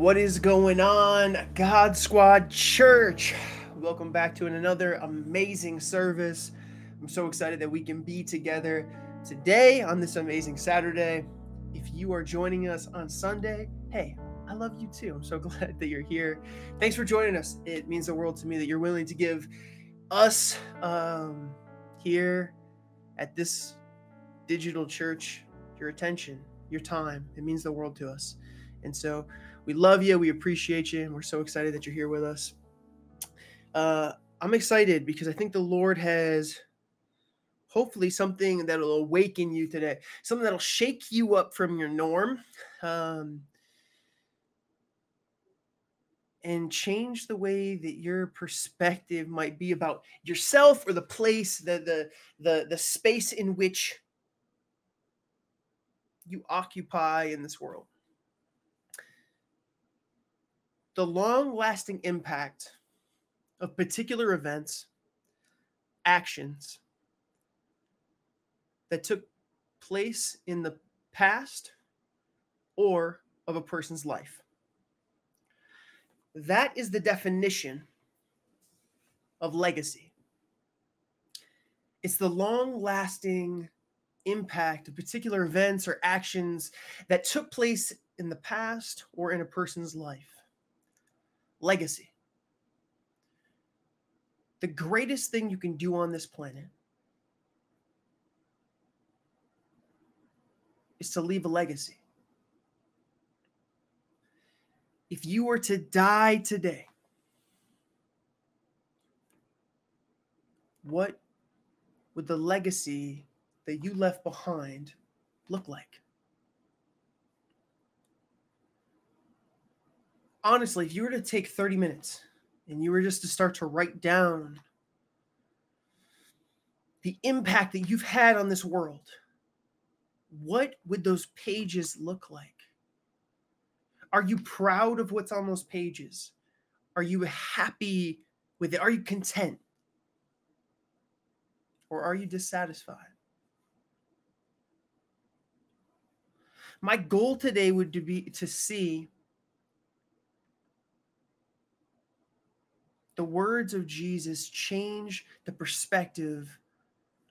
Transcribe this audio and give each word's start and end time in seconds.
What 0.00 0.16
is 0.16 0.38
going 0.38 0.80
on, 0.80 1.36
God 1.54 1.94
Squad 1.94 2.48
Church? 2.48 3.34
Welcome 3.76 4.10
back 4.10 4.34
to 4.36 4.46
another 4.46 4.94
amazing 4.94 5.78
service. 5.78 6.52
I'm 7.02 7.06
so 7.06 7.26
excited 7.26 7.60
that 7.60 7.70
we 7.70 7.82
can 7.82 8.00
be 8.00 8.24
together 8.24 8.88
today 9.28 9.82
on 9.82 10.00
this 10.00 10.16
amazing 10.16 10.56
Saturday. 10.56 11.26
If 11.74 11.92
you 11.92 12.14
are 12.14 12.24
joining 12.24 12.66
us 12.66 12.88
on 12.94 13.10
Sunday, 13.10 13.68
hey, 13.90 14.16
I 14.48 14.54
love 14.54 14.72
you 14.80 14.88
too. 14.88 15.16
I'm 15.16 15.22
so 15.22 15.38
glad 15.38 15.78
that 15.78 15.88
you're 15.88 16.00
here. 16.00 16.40
Thanks 16.80 16.96
for 16.96 17.04
joining 17.04 17.36
us. 17.36 17.58
It 17.66 17.86
means 17.86 18.06
the 18.06 18.14
world 18.14 18.38
to 18.38 18.46
me 18.46 18.56
that 18.56 18.66
you're 18.66 18.78
willing 18.78 19.04
to 19.04 19.14
give 19.14 19.48
us 20.10 20.58
um, 20.80 21.50
here 21.98 22.54
at 23.18 23.36
this 23.36 23.76
digital 24.46 24.86
church 24.86 25.44
your 25.78 25.90
attention, 25.90 26.40
your 26.70 26.80
time. 26.80 27.26
It 27.36 27.44
means 27.44 27.62
the 27.62 27.72
world 27.72 27.96
to 27.96 28.08
us. 28.08 28.36
And 28.82 28.96
so 28.96 29.26
we 29.70 29.74
love 29.74 30.02
you. 30.02 30.18
We 30.18 30.30
appreciate 30.30 30.92
you. 30.92 31.04
And 31.04 31.14
we're 31.14 31.22
so 31.22 31.40
excited 31.40 31.72
that 31.74 31.86
you're 31.86 31.94
here 31.94 32.08
with 32.08 32.24
us. 32.24 32.54
Uh, 33.72 34.14
I'm 34.40 34.52
excited 34.52 35.06
because 35.06 35.28
I 35.28 35.32
think 35.32 35.52
the 35.52 35.60
Lord 35.60 35.96
has 35.96 36.58
hopefully 37.68 38.10
something 38.10 38.66
that'll 38.66 38.96
awaken 38.96 39.52
you 39.52 39.68
today, 39.68 39.98
something 40.24 40.42
that'll 40.42 40.58
shake 40.58 41.04
you 41.12 41.36
up 41.36 41.54
from 41.54 41.78
your 41.78 41.88
norm. 41.88 42.40
Um, 42.82 43.42
and 46.42 46.72
change 46.72 47.28
the 47.28 47.36
way 47.36 47.76
that 47.76 48.00
your 48.00 48.28
perspective 48.28 49.28
might 49.28 49.56
be 49.56 49.70
about 49.70 50.02
yourself 50.24 50.84
or 50.88 50.94
the 50.94 51.02
place 51.02 51.58
the 51.58 51.78
the 51.78 52.10
the, 52.40 52.66
the 52.70 52.78
space 52.78 53.32
in 53.32 53.54
which 53.54 54.00
you 56.26 56.42
occupy 56.48 57.24
in 57.24 57.42
this 57.42 57.60
world 57.60 57.84
the 61.00 61.06
long 61.06 61.56
lasting 61.56 61.98
impact 62.02 62.72
of 63.58 63.74
particular 63.74 64.34
events, 64.34 64.84
actions 66.04 66.80
that 68.90 69.02
took 69.02 69.22
place 69.80 70.36
in 70.46 70.62
the 70.62 70.76
past 71.10 71.72
or 72.76 73.22
of 73.48 73.56
a 73.56 73.62
person's 73.62 74.04
life. 74.04 74.42
That 76.34 76.76
is 76.76 76.90
the 76.90 77.00
definition 77.00 77.84
of 79.40 79.54
legacy. 79.54 80.12
It's 82.02 82.18
the 82.18 82.28
long 82.28 82.78
lasting 82.78 83.70
impact 84.26 84.88
of 84.88 84.96
particular 84.96 85.44
events 85.44 85.88
or 85.88 85.98
actions 86.02 86.72
that 87.08 87.24
took 87.24 87.50
place 87.50 87.90
in 88.18 88.28
the 88.28 88.36
past 88.36 89.04
or 89.14 89.32
in 89.32 89.40
a 89.40 89.46
person's 89.46 89.96
life 89.96 90.39
legacy. 91.60 92.10
The 94.60 94.66
greatest 94.66 95.30
thing 95.30 95.50
you 95.50 95.56
can 95.56 95.76
do 95.76 95.94
on 95.94 96.12
this 96.12 96.26
planet 96.26 96.68
is 100.98 101.10
to 101.10 101.20
leave 101.20 101.46
a 101.46 101.48
legacy. 101.48 101.96
If 105.08 105.24
you 105.24 105.46
were 105.46 105.58
to 105.58 105.78
die 105.78 106.36
today, 106.36 106.86
what 110.82 111.18
would 112.14 112.28
the 112.28 112.36
legacy 112.36 113.24
that 113.66 113.82
you 113.82 113.94
left 113.94 114.22
behind 114.22 114.92
look 115.48 115.68
like? 115.68 116.00
Honestly, 120.44 120.86
if 120.86 120.94
you 120.94 121.02
were 121.02 121.10
to 121.10 121.22
take 121.22 121.48
30 121.48 121.76
minutes 121.76 122.22
and 122.68 122.82
you 122.82 122.90
were 122.90 123.02
just 123.02 123.22
to 123.22 123.28
start 123.28 123.54
to 123.56 123.66
write 123.66 124.00
down 124.00 124.60
the 127.02 127.18
impact 127.22 127.72
that 127.72 127.88
you've 127.88 128.02
had 128.02 128.36
on 128.36 128.48
this 128.48 128.64
world, 128.64 129.08
what 130.42 130.76
would 130.86 131.02
those 131.02 131.26
pages 131.36 131.96
look 131.98 132.30
like? 132.30 132.54
Are 134.12 134.22
you 134.22 134.38
proud 134.38 135.00
of 135.00 135.12
what's 135.12 135.32
on 135.32 135.46
those 135.46 135.62
pages? 135.62 136.32
Are 136.96 137.02
you 137.02 137.22
happy 137.22 138.20
with 138.58 138.74
it? 138.74 138.80
Are 138.80 138.90
you 138.90 139.02
content? 139.02 139.58
Or 141.88 142.02
are 142.02 142.14
you 142.14 142.26
dissatisfied? 142.26 142.96
My 146.80 146.96
goal 146.96 147.36
today 147.36 147.72
would 147.72 147.92
be 148.04 148.22
to 148.22 148.46
see 148.46 149.08
the 153.16 153.24
words 153.24 153.74
of 153.74 153.86
Jesus 153.86 154.48
change 154.48 155.26
the 155.44 155.52
perspective 155.52 156.58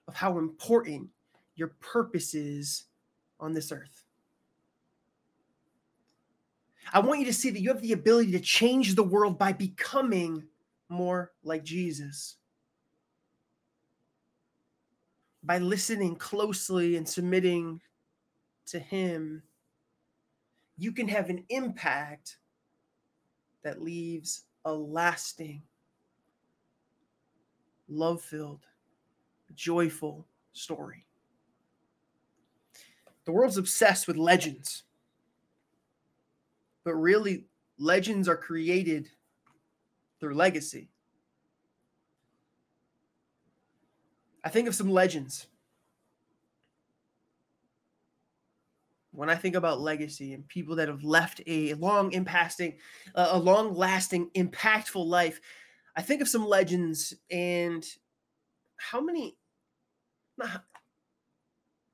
of 0.06 0.14
how 0.14 0.38
important 0.38 1.08
your 1.56 1.68
purpose 1.80 2.34
is 2.34 2.84
on 3.38 3.52
this 3.52 3.72
earth. 3.72 4.04
I 6.92 7.00
want 7.00 7.20
you 7.20 7.26
to 7.26 7.32
see 7.32 7.50
that 7.50 7.60
you 7.60 7.68
have 7.68 7.82
the 7.82 7.92
ability 7.92 8.32
to 8.32 8.40
change 8.40 8.94
the 8.94 9.02
world 9.02 9.38
by 9.38 9.52
becoming 9.52 10.44
more 10.88 11.32
like 11.44 11.62
Jesus. 11.62 12.36
By 15.42 15.58
listening 15.58 16.16
closely 16.16 16.96
and 16.96 17.08
submitting 17.08 17.80
to 18.66 18.78
Him, 18.78 19.42
you 20.76 20.92
can 20.92 21.08
have 21.08 21.30
an 21.30 21.44
impact 21.48 22.38
that 23.62 23.82
leaves 23.82 24.42
a 24.64 24.72
lasting 24.72 25.62
love 27.90 28.22
filled, 28.22 28.66
joyful 29.54 30.26
story. 30.52 31.06
The 33.24 33.32
world's 33.32 33.58
obsessed 33.58 34.08
with 34.08 34.16
legends, 34.16 34.84
but 36.84 36.94
really, 36.94 37.44
legends 37.78 38.28
are 38.28 38.36
created 38.36 39.08
through 40.18 40.34
legacy. 40.34 40.88
I 44.42 44.48
think 44.48 44.68
of 44.68 44.74
some 44.74 44.90
legends. 44.90 45.46
When 49.12 49.28
I 49.28 49.34
think 49.34 49.54
about 49.54 49.80
legacy 49.80 50.32
and 50.32 50.46
people 50.48 50.76
that 50.76 50.88
have 50.88 51.02
left 51.02 51.42
a 51.46 51.74
long 51.74 52.12
impacting, 52.12 52.76
a 53.14 53.38
long 53.38 53.74
lasting, 53.74 54.30
impactful 54.30 55.04
life, 55.04 55.40
I 55.96 56.02
think 56.02 56.22
of 56.22 56.28
some 56.28 56.46
legends 56.46 57.14
and 57.30 57.84
how 58.76 59.00
many 59.00 59.36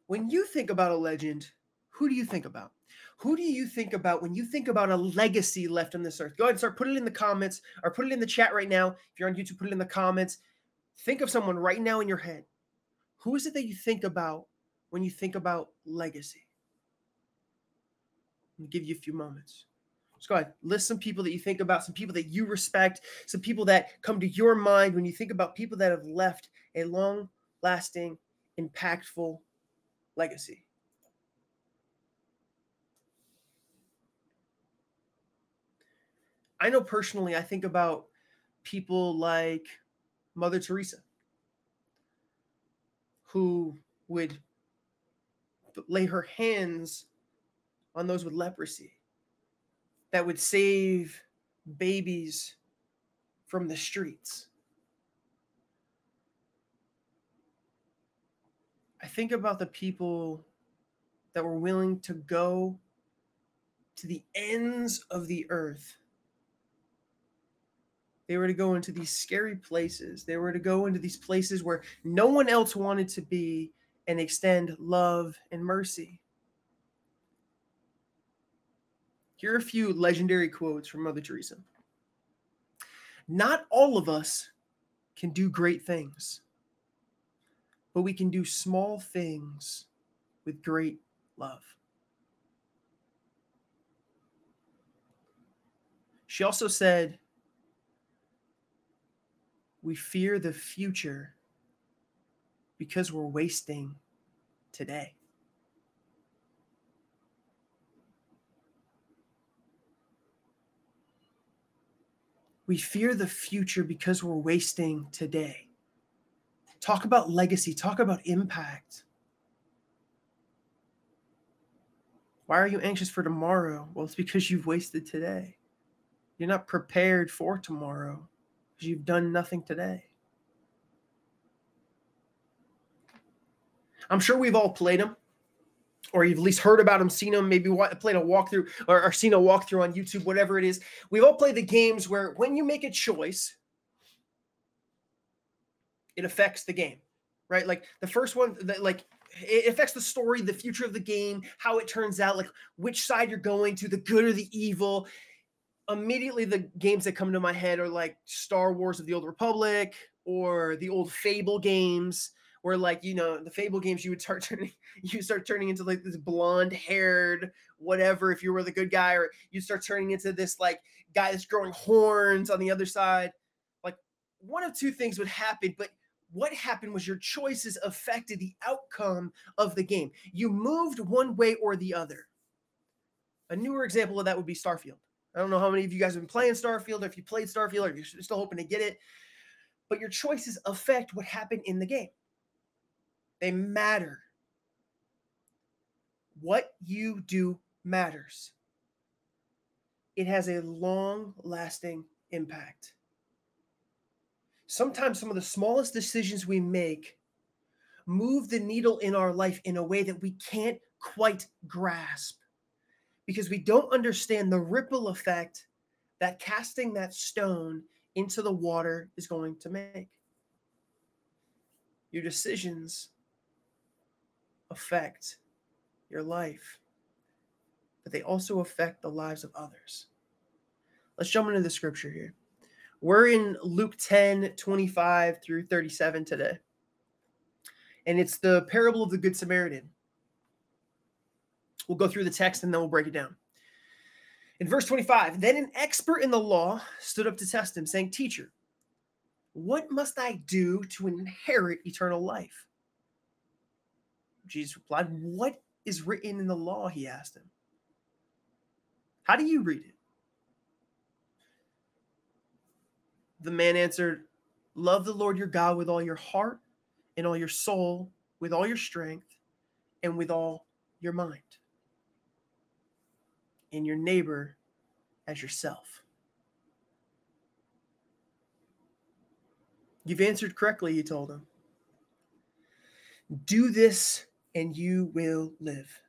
when 0.06 0.30
you 0.30 0.46
think 0.46 0.70
about 0.70 0.92
a 0.92 0.96
legend, 0.96 1.50
who 1.90 2.08
do 2.08 2.14
you 2.14 2.24
think 2.24 2.44
about? 2.44 2.72
Who 3.18 3.36
do 3.36 3.42
you 3.42 3.66
think 3.66 3.92
about 3.92 4.22
when 4.22 4.34
you 4.34 4.44
think 4.44 4.68
about 4.68 4.90
a 4.90 4.96
legacy 4.96 5.66
left 5.66 5.94
on 5.94 6.02
this 6.02 6.20
earth? 6.20 6.36
Go 6.36 6.44
ahead 6.44 6.52
and 6.52 6.58
start 6.58 6.76
put 6.76 6.88
it 6.88 6.96
in 6.96 7.04
the 7.04 7.10
comments 7.10 7.62
or 7.82 7.90
put 7.90 8.06
it 8.06 8.12
in 8.12 8.20
the 8.20 8.26
chat 8.26 8.54
right 8.54 8.68
now. 8.68 8.88
If 8.88 9.18
you're 9.18 9.28
on 9.28 9.34
YouTube, 9.34 9.58
put 9.58 9.68
it 9.68 9.72
in 9.72 9.78
the 9.78 9.84
comments. 9.84 10.38
Think 11.00 11.22
of 11.22 11.30
someone 11.30 11.58
right 11.58 11.80
now 11.80 12.00
in 12.00 12.08
your 12.08 12.18
head. 12.18 12.44
Who 13.18 13.34
is 13.34 13.46
it 13.46 13.54
that 13.54 13.66
you 13.66 13.74
think 13.74 14.04
about 14.04 14.44
when 14.90 15.02
you 15.02 15.10
think 15.10 15.34
about 15.34 15.68
legacy? 15.86 16.46
I'll 18.60 18.66
give 18.66 18.84
you 18.84 18.94
a 18.94 18.98
few 18.98 19.12
moments. 19.12 19.64
Let's 20.26 20.40
go 20.40 20.42
ahead. 20.42 20.54
List 20.64 20.88
some 20.88 20.98
people 20.98 21.22
that 21.22 21.32
you 21.32 21.38
think 21.38 21.60
about, 21.60 21.84
some 21.84 21.94
people 21.94 22.12
that 22.14 22.26
you 22.26 22.46
respect, 22.46 23.02
some 23.26 23.40
people 23.40 23.64
that 23.66 24.02
come 24.02 24.18
to 24.18 24.26
your 24.26 24.56
mind 24.56 24.92
when 24.92 25.04
you 25.04 25.12
think 25.12 25.30
about 25.30 25.54
people 25.54 25.78
that 25.78 25.92
have 25.92 26.04
left 26.04 26.48
a 26.74 26.82
long 26.82 27.28
lasting, 27.62 28.18
impactful 28.58 29.38
legacy. 30.16 30.64
I 36.58 36.70
know 36.70 36.80
personally, 36.80 37.36
I 37.36 37.42
think 37.42 37.62
about 37.62 38.06
people 38.64 39.16
like 39.16 39.66
Mother 40.34 40.58
Teresa, 40.58 40.96
who 43.26 43.78
would 44.08 44.36
lay 45.86 46.06
her 46.06 46.22
hands 46.22 47.04
on 47.94 48.08
those 48.08 48.24
with 48.24 48.34
leprosy 48.34 48.95
that 50.12 50.26
would 50.26 50.38
save 50.38 51.20
babies 51.78 52.54
from 53.46 53.68
the 53.68 53.76
streets. 53.76 54.48
I 59.02 59.06
think 59.06 59.32
about 59.32 59.58
the 59.58 59.66
people 59.66 60.44
that 61.32 61.44
were 61.44 61.58
willing 61.58 62.00
to 62.00 62.14
go 62.14 62.78
to 63.96 64.06
the 64.06 64.22
ends 64.34 65.04
of 65.10 65.26
the 65.26 65.46
earth. 65.50 65.96
They 68.26 68.36
were 68.36 68.46
to 68.46 68.52
go 68.52 68.74
into 68.74 68.90
these 68.90 69.10
scary 69.10 69.56
places. 69.56 70.24
They 70.24 70.36
were 70.36 70.52
to 70.52 70.58
go 70.58 70.86
into 70.86 70.98
these 70.98 71.16
places 71.16 71.62
where 71.62 71.82
no 72.04 72.26
one 72.26 72.48
else 72.48 72.74
wanted 72.74 73.08
to 73.10 73.22
be 73.22 73.70
and 74.08 74.18
extend 74.18 74.76
love 74.78 75.38
and 75.52 75.64
mercy. 75.64 76.18
Here 79.36 79.52
are 79.52 79.58
a 79.58 79.62
few 79.62 79.92
legendary 79.92 80.48
quotes 80.48 80.88
from 80.88 81.02
Mother 81.02 81.20
Teresa. 81.20 81.56
Not 83.28 83.66
all 83.70 83.98
of 83.98 84.08
us 84.08 84.50
can 85.14 85.30
do 85.30 85.50
great 85.50 85.84
things, 85.84 86.40
but 87.92 88.02
we 88.02 88.14
can 88.14 88.30
do 88.30 88.44
small 88.44 88.98
things 88.98 89.86
with 90.46 90.62
great 90.62 91.00
love. 91.36 91.62
She 96.26 96.44
also 96.44 96.68
said, 96.68 97.18
We 99.82 99.94
fear 99.94 100.38
the 100.38 100.52
future 100.52 101.34
because 102.78 103.12
we're 103.12 103.26
wasting 103.26 103.94
today. 104.72 105.15
We 112.66 112.76
fear 112.76 113.14
the 113.14 113.26
future 113.26 113.84
because 113.84 114.24
we're 114.24 114.34
wasting 114.34 115.06
today. 115.12 115.68
Talk 116.80 117.04
about 117.04 117.30
legacy, 117.30 117.74
talk 117.74 118.00
about 118.00 118.20
impact. 118.26 119.04
Why 122.46 122.58
are 122.58 122.66
you 122.66 122.80
anxious 122.80 123.10
for 123.10 123.22
tomorrow? 123.22 123.88
Well, 123.94 124.04
it's 124.04 124.14
because 124.14 124.50
you've 124.50 124.66
wasted 124.66 125.06
today. 125.06 125.56
You're 126.38 126.48
not 126.48 126.66
prepared 126.66 127.30
for 127.30 127.58
tomorrow 127.58 128.28
because 128.74 128.88
you've 128.88 129.04
done 129.04 129.32
nothing 129.32 129.62
today. 129.62 130.04
I'm 134.10 134.20
sure 134.20 134.38
we've 134.38 134.54
all 134.54 134.72
played 134.72 135.00
them, 135.00 135.16
or 136.12 136.24
you've 136.24 136.38
at 136.38 136.44
least 136.44 136.60
heard 136.60 136.80
about 136.80 136.98
them, 136.98 137.10
seen 137.10 137.32
them, 137.32 137.48
maybe 137.48 137.70
played 138.00 138.16
a 138.16 138.20
walkthrough 138.20 138.68
or, 138.88 139.02
or 139.02 139.12
seen 139.12 139.34
a 139.34 139.38
walkthrough 139.38 139.82
on 139.82 139.92
YouTube, 139.92 140.24
whatever 140.24 140.58
it 140.58 140.64
is. 140.64 140.80
We've 141.10 141.24
all 141.24 141.34
played 141.34 141.54
the 141.54 141.62
games 141.62 142.08
where 142.08 142.32
when 142.36 142.56
you 142.56 142.64
make 142.64 142.84
a 142.84 142.90
choice, 142.90 143.56
it 146.16 146.24
affects 146.24 146.64
the 146.64 146.72
game, 146.72 146.98
right? 147.48 147.66
Like 147.66 147.84
the 148.00 148.06
first 148.06 148.36
one, 148.36 148.56
that 148.62 148.82
like 148.82 149.04
it 149.40 149.66
affects 149.66 149.92
the 149.92 150.00
story, 150.00 150.40
the 150.40 150.52
future 150.52 150.84
of 150.84 150.92
the 150.92 151.00
game, 151.00 151.42
how 151.58 151.78
it 151.78 151.88
turns 151.88 152.20
out, 152.20 152.36
like 152.36 152.48
which 152.76 153.02
side 153.02 153.28
you're 153.28 153.38
going 153.38 153.74
to, 153.76 153.88
the 153.88 153.98
good 153.98 154.24
or 154.24 154.32
the 154.32 154.48
evil. 154.58 155.06
Immediately, 155.88 156.46
the 156.46 156.68
games 156.78 157.04
that 157.04 157.12
come 157.12 157.32
to 157.32 157.40
my 157.40 157.52
head 157.52 157.78
are 157.78 157.88
like 157.88 158.16
Star 158.24 158.72
Wars 158.72 158.98
of 158.98 159.06
the 159.06 159.14
Old 159.14 159.24
Republic 159.24 159.94
or 160.24 160.76
the 160.76 160.88
old 160.88 161.12
Fable 161.12 161.58
games, 161.58 162.30
where 162.66 162.76
like 162.76 163.04
you 163.04 163.14
know 163.14 163.38
the 163.38 163.48
Fable 163.48 163.78
games, 163.78 164.04
you 164.04 164.10
would 164.10 164.20
start 164.20 164.42
turning, 164.48 164.72
you 165.00 165.22
start 165.22 165.46
turning 165.46 165.68
into 165.68 165.84
like 165.84 166.02
this 166.02 166.16
blonde 166.16 166.72
haired 166.72 167.52
whatever 167.78 168.32
if 168.32 168.42
you 168.42 168.52
were 168.52 168.64
the 168.64 168.72
good 168.72 168.90
guy, 168.90 169.12
or 169.12 169.30
you 169.52 169.60
start 169.60 169.86
turning 169.86 170.10
into 170.10 170.32
this 170.32 170.58
like 170.58 170.80
guy 171.14 171.30
that's 171.30 171.44
growing 171.44 171.70
horns 171.70 172.50
on 172.50 172.58
the 172.58 172.72
other 172.72 172.84
side. 172.84 173.30
Like 173.84 173.96
one 174.40 174.64
of 174.64 174.76
two 174.76 174.90
things 174.90 175.16
would 175.16 175.28
happen, 175.28 175.76
but 175.78 175.90
what 176.32 176.52
happened 176.52 176.92
was 176.92 177.06
your 177.06 177.18
choices 177.18 177.78
affected 177.84 178.40
the 178.40 178.56
outcome 178.66 179.32
of 179.58 179.76
the 179.76 179.84
game. 179.84 180.10
You 180.32 180.50
moved 180.50 180.98
one 180.98 181.36
way 181.36 181.54
or 181.62 181.76
the 181.76 181.94
other. 181.94 182.26
A 183.48 183.54
newer 183.54 183.84
example 183.84 184.18
of 184.18 184.24
that 184.24 184.36
would 184.36 184.44
be 184.44 184.56
Starfield. 184.56 184.98
I 185.36 185.38
don't 185.38 185.50
know 185.50 185.60
how 185.60 185.70
many 185.70 185.84
of 185.84 185.92
you 185.92 186.00
guys 186.00 186.14
have 186.14 186.22
been 186.22 186.26
playing 186.26 186.54
Starfield, 186.54 187.02
or 187.02 187.06
if 187.06 187.16
you 187.16 187.22
played 187.22 187.46
Starfield, 187.46 187.92
or 187.92 187.94
you're 187.94 188.04
still 188.04 188.38
hoping 188.38 188.58
to 188.58 188.64
get 188.64 188.80
it, 188.80 188.98
but 189.88 190.00
your 190.00 190.08
choices 190.08 190.58
affect 190.66 191.14
what 191.14 191.26
happened 191.26 191.62
in 191.66 191.78
the 191.78 191.86
game. 191.86 192.08
They 193.40 193.50
matter. 193.50 194.20
What 196.40 196.72
you 196.84 197.20
do 197.20 197.58
matters. 197.84 198.52
It 200.16 200.26
has 200.26 200.48
a 200.48 200.62
long 200.62 201.34
lasting 201.42 202.04
impact 202.30 202.94
sometimes 204.66 205.18
some 205.18 205.30
of 205.30 205.36
the 205.36 205.42
smallest 205.42 205.92
decisions 205.92 206.46
we 206.46 206.60
make 206.60 207.16
move 208.06 208.48
the 208.48 208.60
needle 208.60 208.98
in 208.98 209.14
our 209.14 209.32
life 209.32 209.60
in 209.64 209.76
a 209.76 209.84
way 209.84 210.02
that 210.02 210.20
we 210.22 210.32
can't 210.32 210.78
quite 211.00 211.46
grasp 211.66 212.38
because 213.26 213.50
we 213.50 213.58
don't 213.58 213.92
understand 213.92 214.52
the 214.52 214.60
ripple 214.60 215.08
effect 215.08 215.66
that 216.20 216.38
casting 216.38 216.94
that 216.94 217.12
stone 217.12 217.82
into 218.14 218.42
the 218.42 218.52
water 218.52 219.10
is 219.16 219.26
going 219.26 219.56
to 219.58 219.68
make. 219.68 220.08
Your 222.12 222.22
decisions 222.22 223.08
affect 224.70 225.36
your 226.10 226.22
life, 226.22 226.78
but 228.04 228.12
they 228.12 228.22
also 228.22 228.60
affect 228.60 229.02
the 229.02 229.08
lives 229.08 229.44
of 229.44 229.50
others. 229.54 230.06
Let's 231.18 231.30
jump 231.30 231.48
into 231.48 231.60
the 231.60 231.70
scripture 231.70 232.10
here. 232.10 232.34
We're 233.00 233.28
in 233.28 233.56
Luke 233.62 233.96
10, 233.98 234.52
25 234.56 235.42
through 235.42 235.66
37 235.66 236.24
today. 236.24 236.58
And 238.06 238.20
it's 238.20 238.38
the 238.38 238.62
parable 238.70 239.02
of 239.02 239.10
the 239.10 239.18
Good 239.18 239.36
Samaritan. 239.36 239.88
We'll 241.88 241.98
go 241.98 242.08
through 242.08 242.24
the 242.24 242.30
text 242.30 242.62
and 242.62 242.72
then 242.72 242.80
we'll 242.80 242.88
break 242.88 243.06
it 243.06 243.12
down. 243.12 243.36
In 244.60 244.68
verse 244.68 244.86
25, 244.86 245.40
then 245.40 245.56
an 245.56 245.70
expert 245.74 246.18
in 246.18 246.30
the 246.30 246.38
law 246.38 246.80
stood 246.98 247.26
up 247.26 247.36
to 247.38 247.48
test 247.48 247.76
him, 247.76 247.86
saying, 247.86 248.10
Teacher, 248.10 248.52
what 249.52 249.90
must 249.90 250.18
I 250.18 250.40
do 250.46 250.82
to 250.84 251.08
inherit 251.08 251.80
eternal 251.84 252.22
life? 252.22 252.66
Jesus 254.46 254.76
replied, 254.76 255.08
What 255.10 255.60
is 255.84 256.02
written 256.02 256.40
in 256.40 256.46
the 256.46 256.56
law? 256.56 256.88
He 256.88 257.06
asked 257.06 257.36
him. 257.36 257.50
How 259.24 259.36
do 259.36 259.44
you 259.44 259.62
read 259.62 259.82
it? 259.84 259.94
The 263.40 263.50
man 263.50 263.76
answered, 263.76 264.24
Love 264.74 265.04
the 265.04 265.12
Lord 265.12 265.38
your 265.38 265.46
God 265.46 265.76
with 265.76 265.88
all 265.88 266.02
your 266.02 266.16
heart 266.16 266.60
and 267.16 267.26
all 267.26 267.36
your 267.36 267.48
soul, 267.48 268.10
with 268.40 268.52
all 268.52 268.66
your 268.66 268.76
strength, 268.76 269.26
and 270.02 270.16
with 270.16 270.30
all 270.30 270.66
your 271.00 271.12
mind, 271.12 271.40
and 273.72 273.86
your 273.86 273.96
neighbor 273.96 274.56
as 275.26 275.42
yourself. 275.42 276.02
You've 280.04 280.20
answered 280.20 280.54
correctly, 280.54 280.92
he 280.92 281.02
told 281.02 281.30
him. 281.30 281.46
Do 283.44 283.70
this 283.70 284.25
and 284.56 284.74
you 284.74 285.10
will 285.14 285.52
live. 285.60 286.00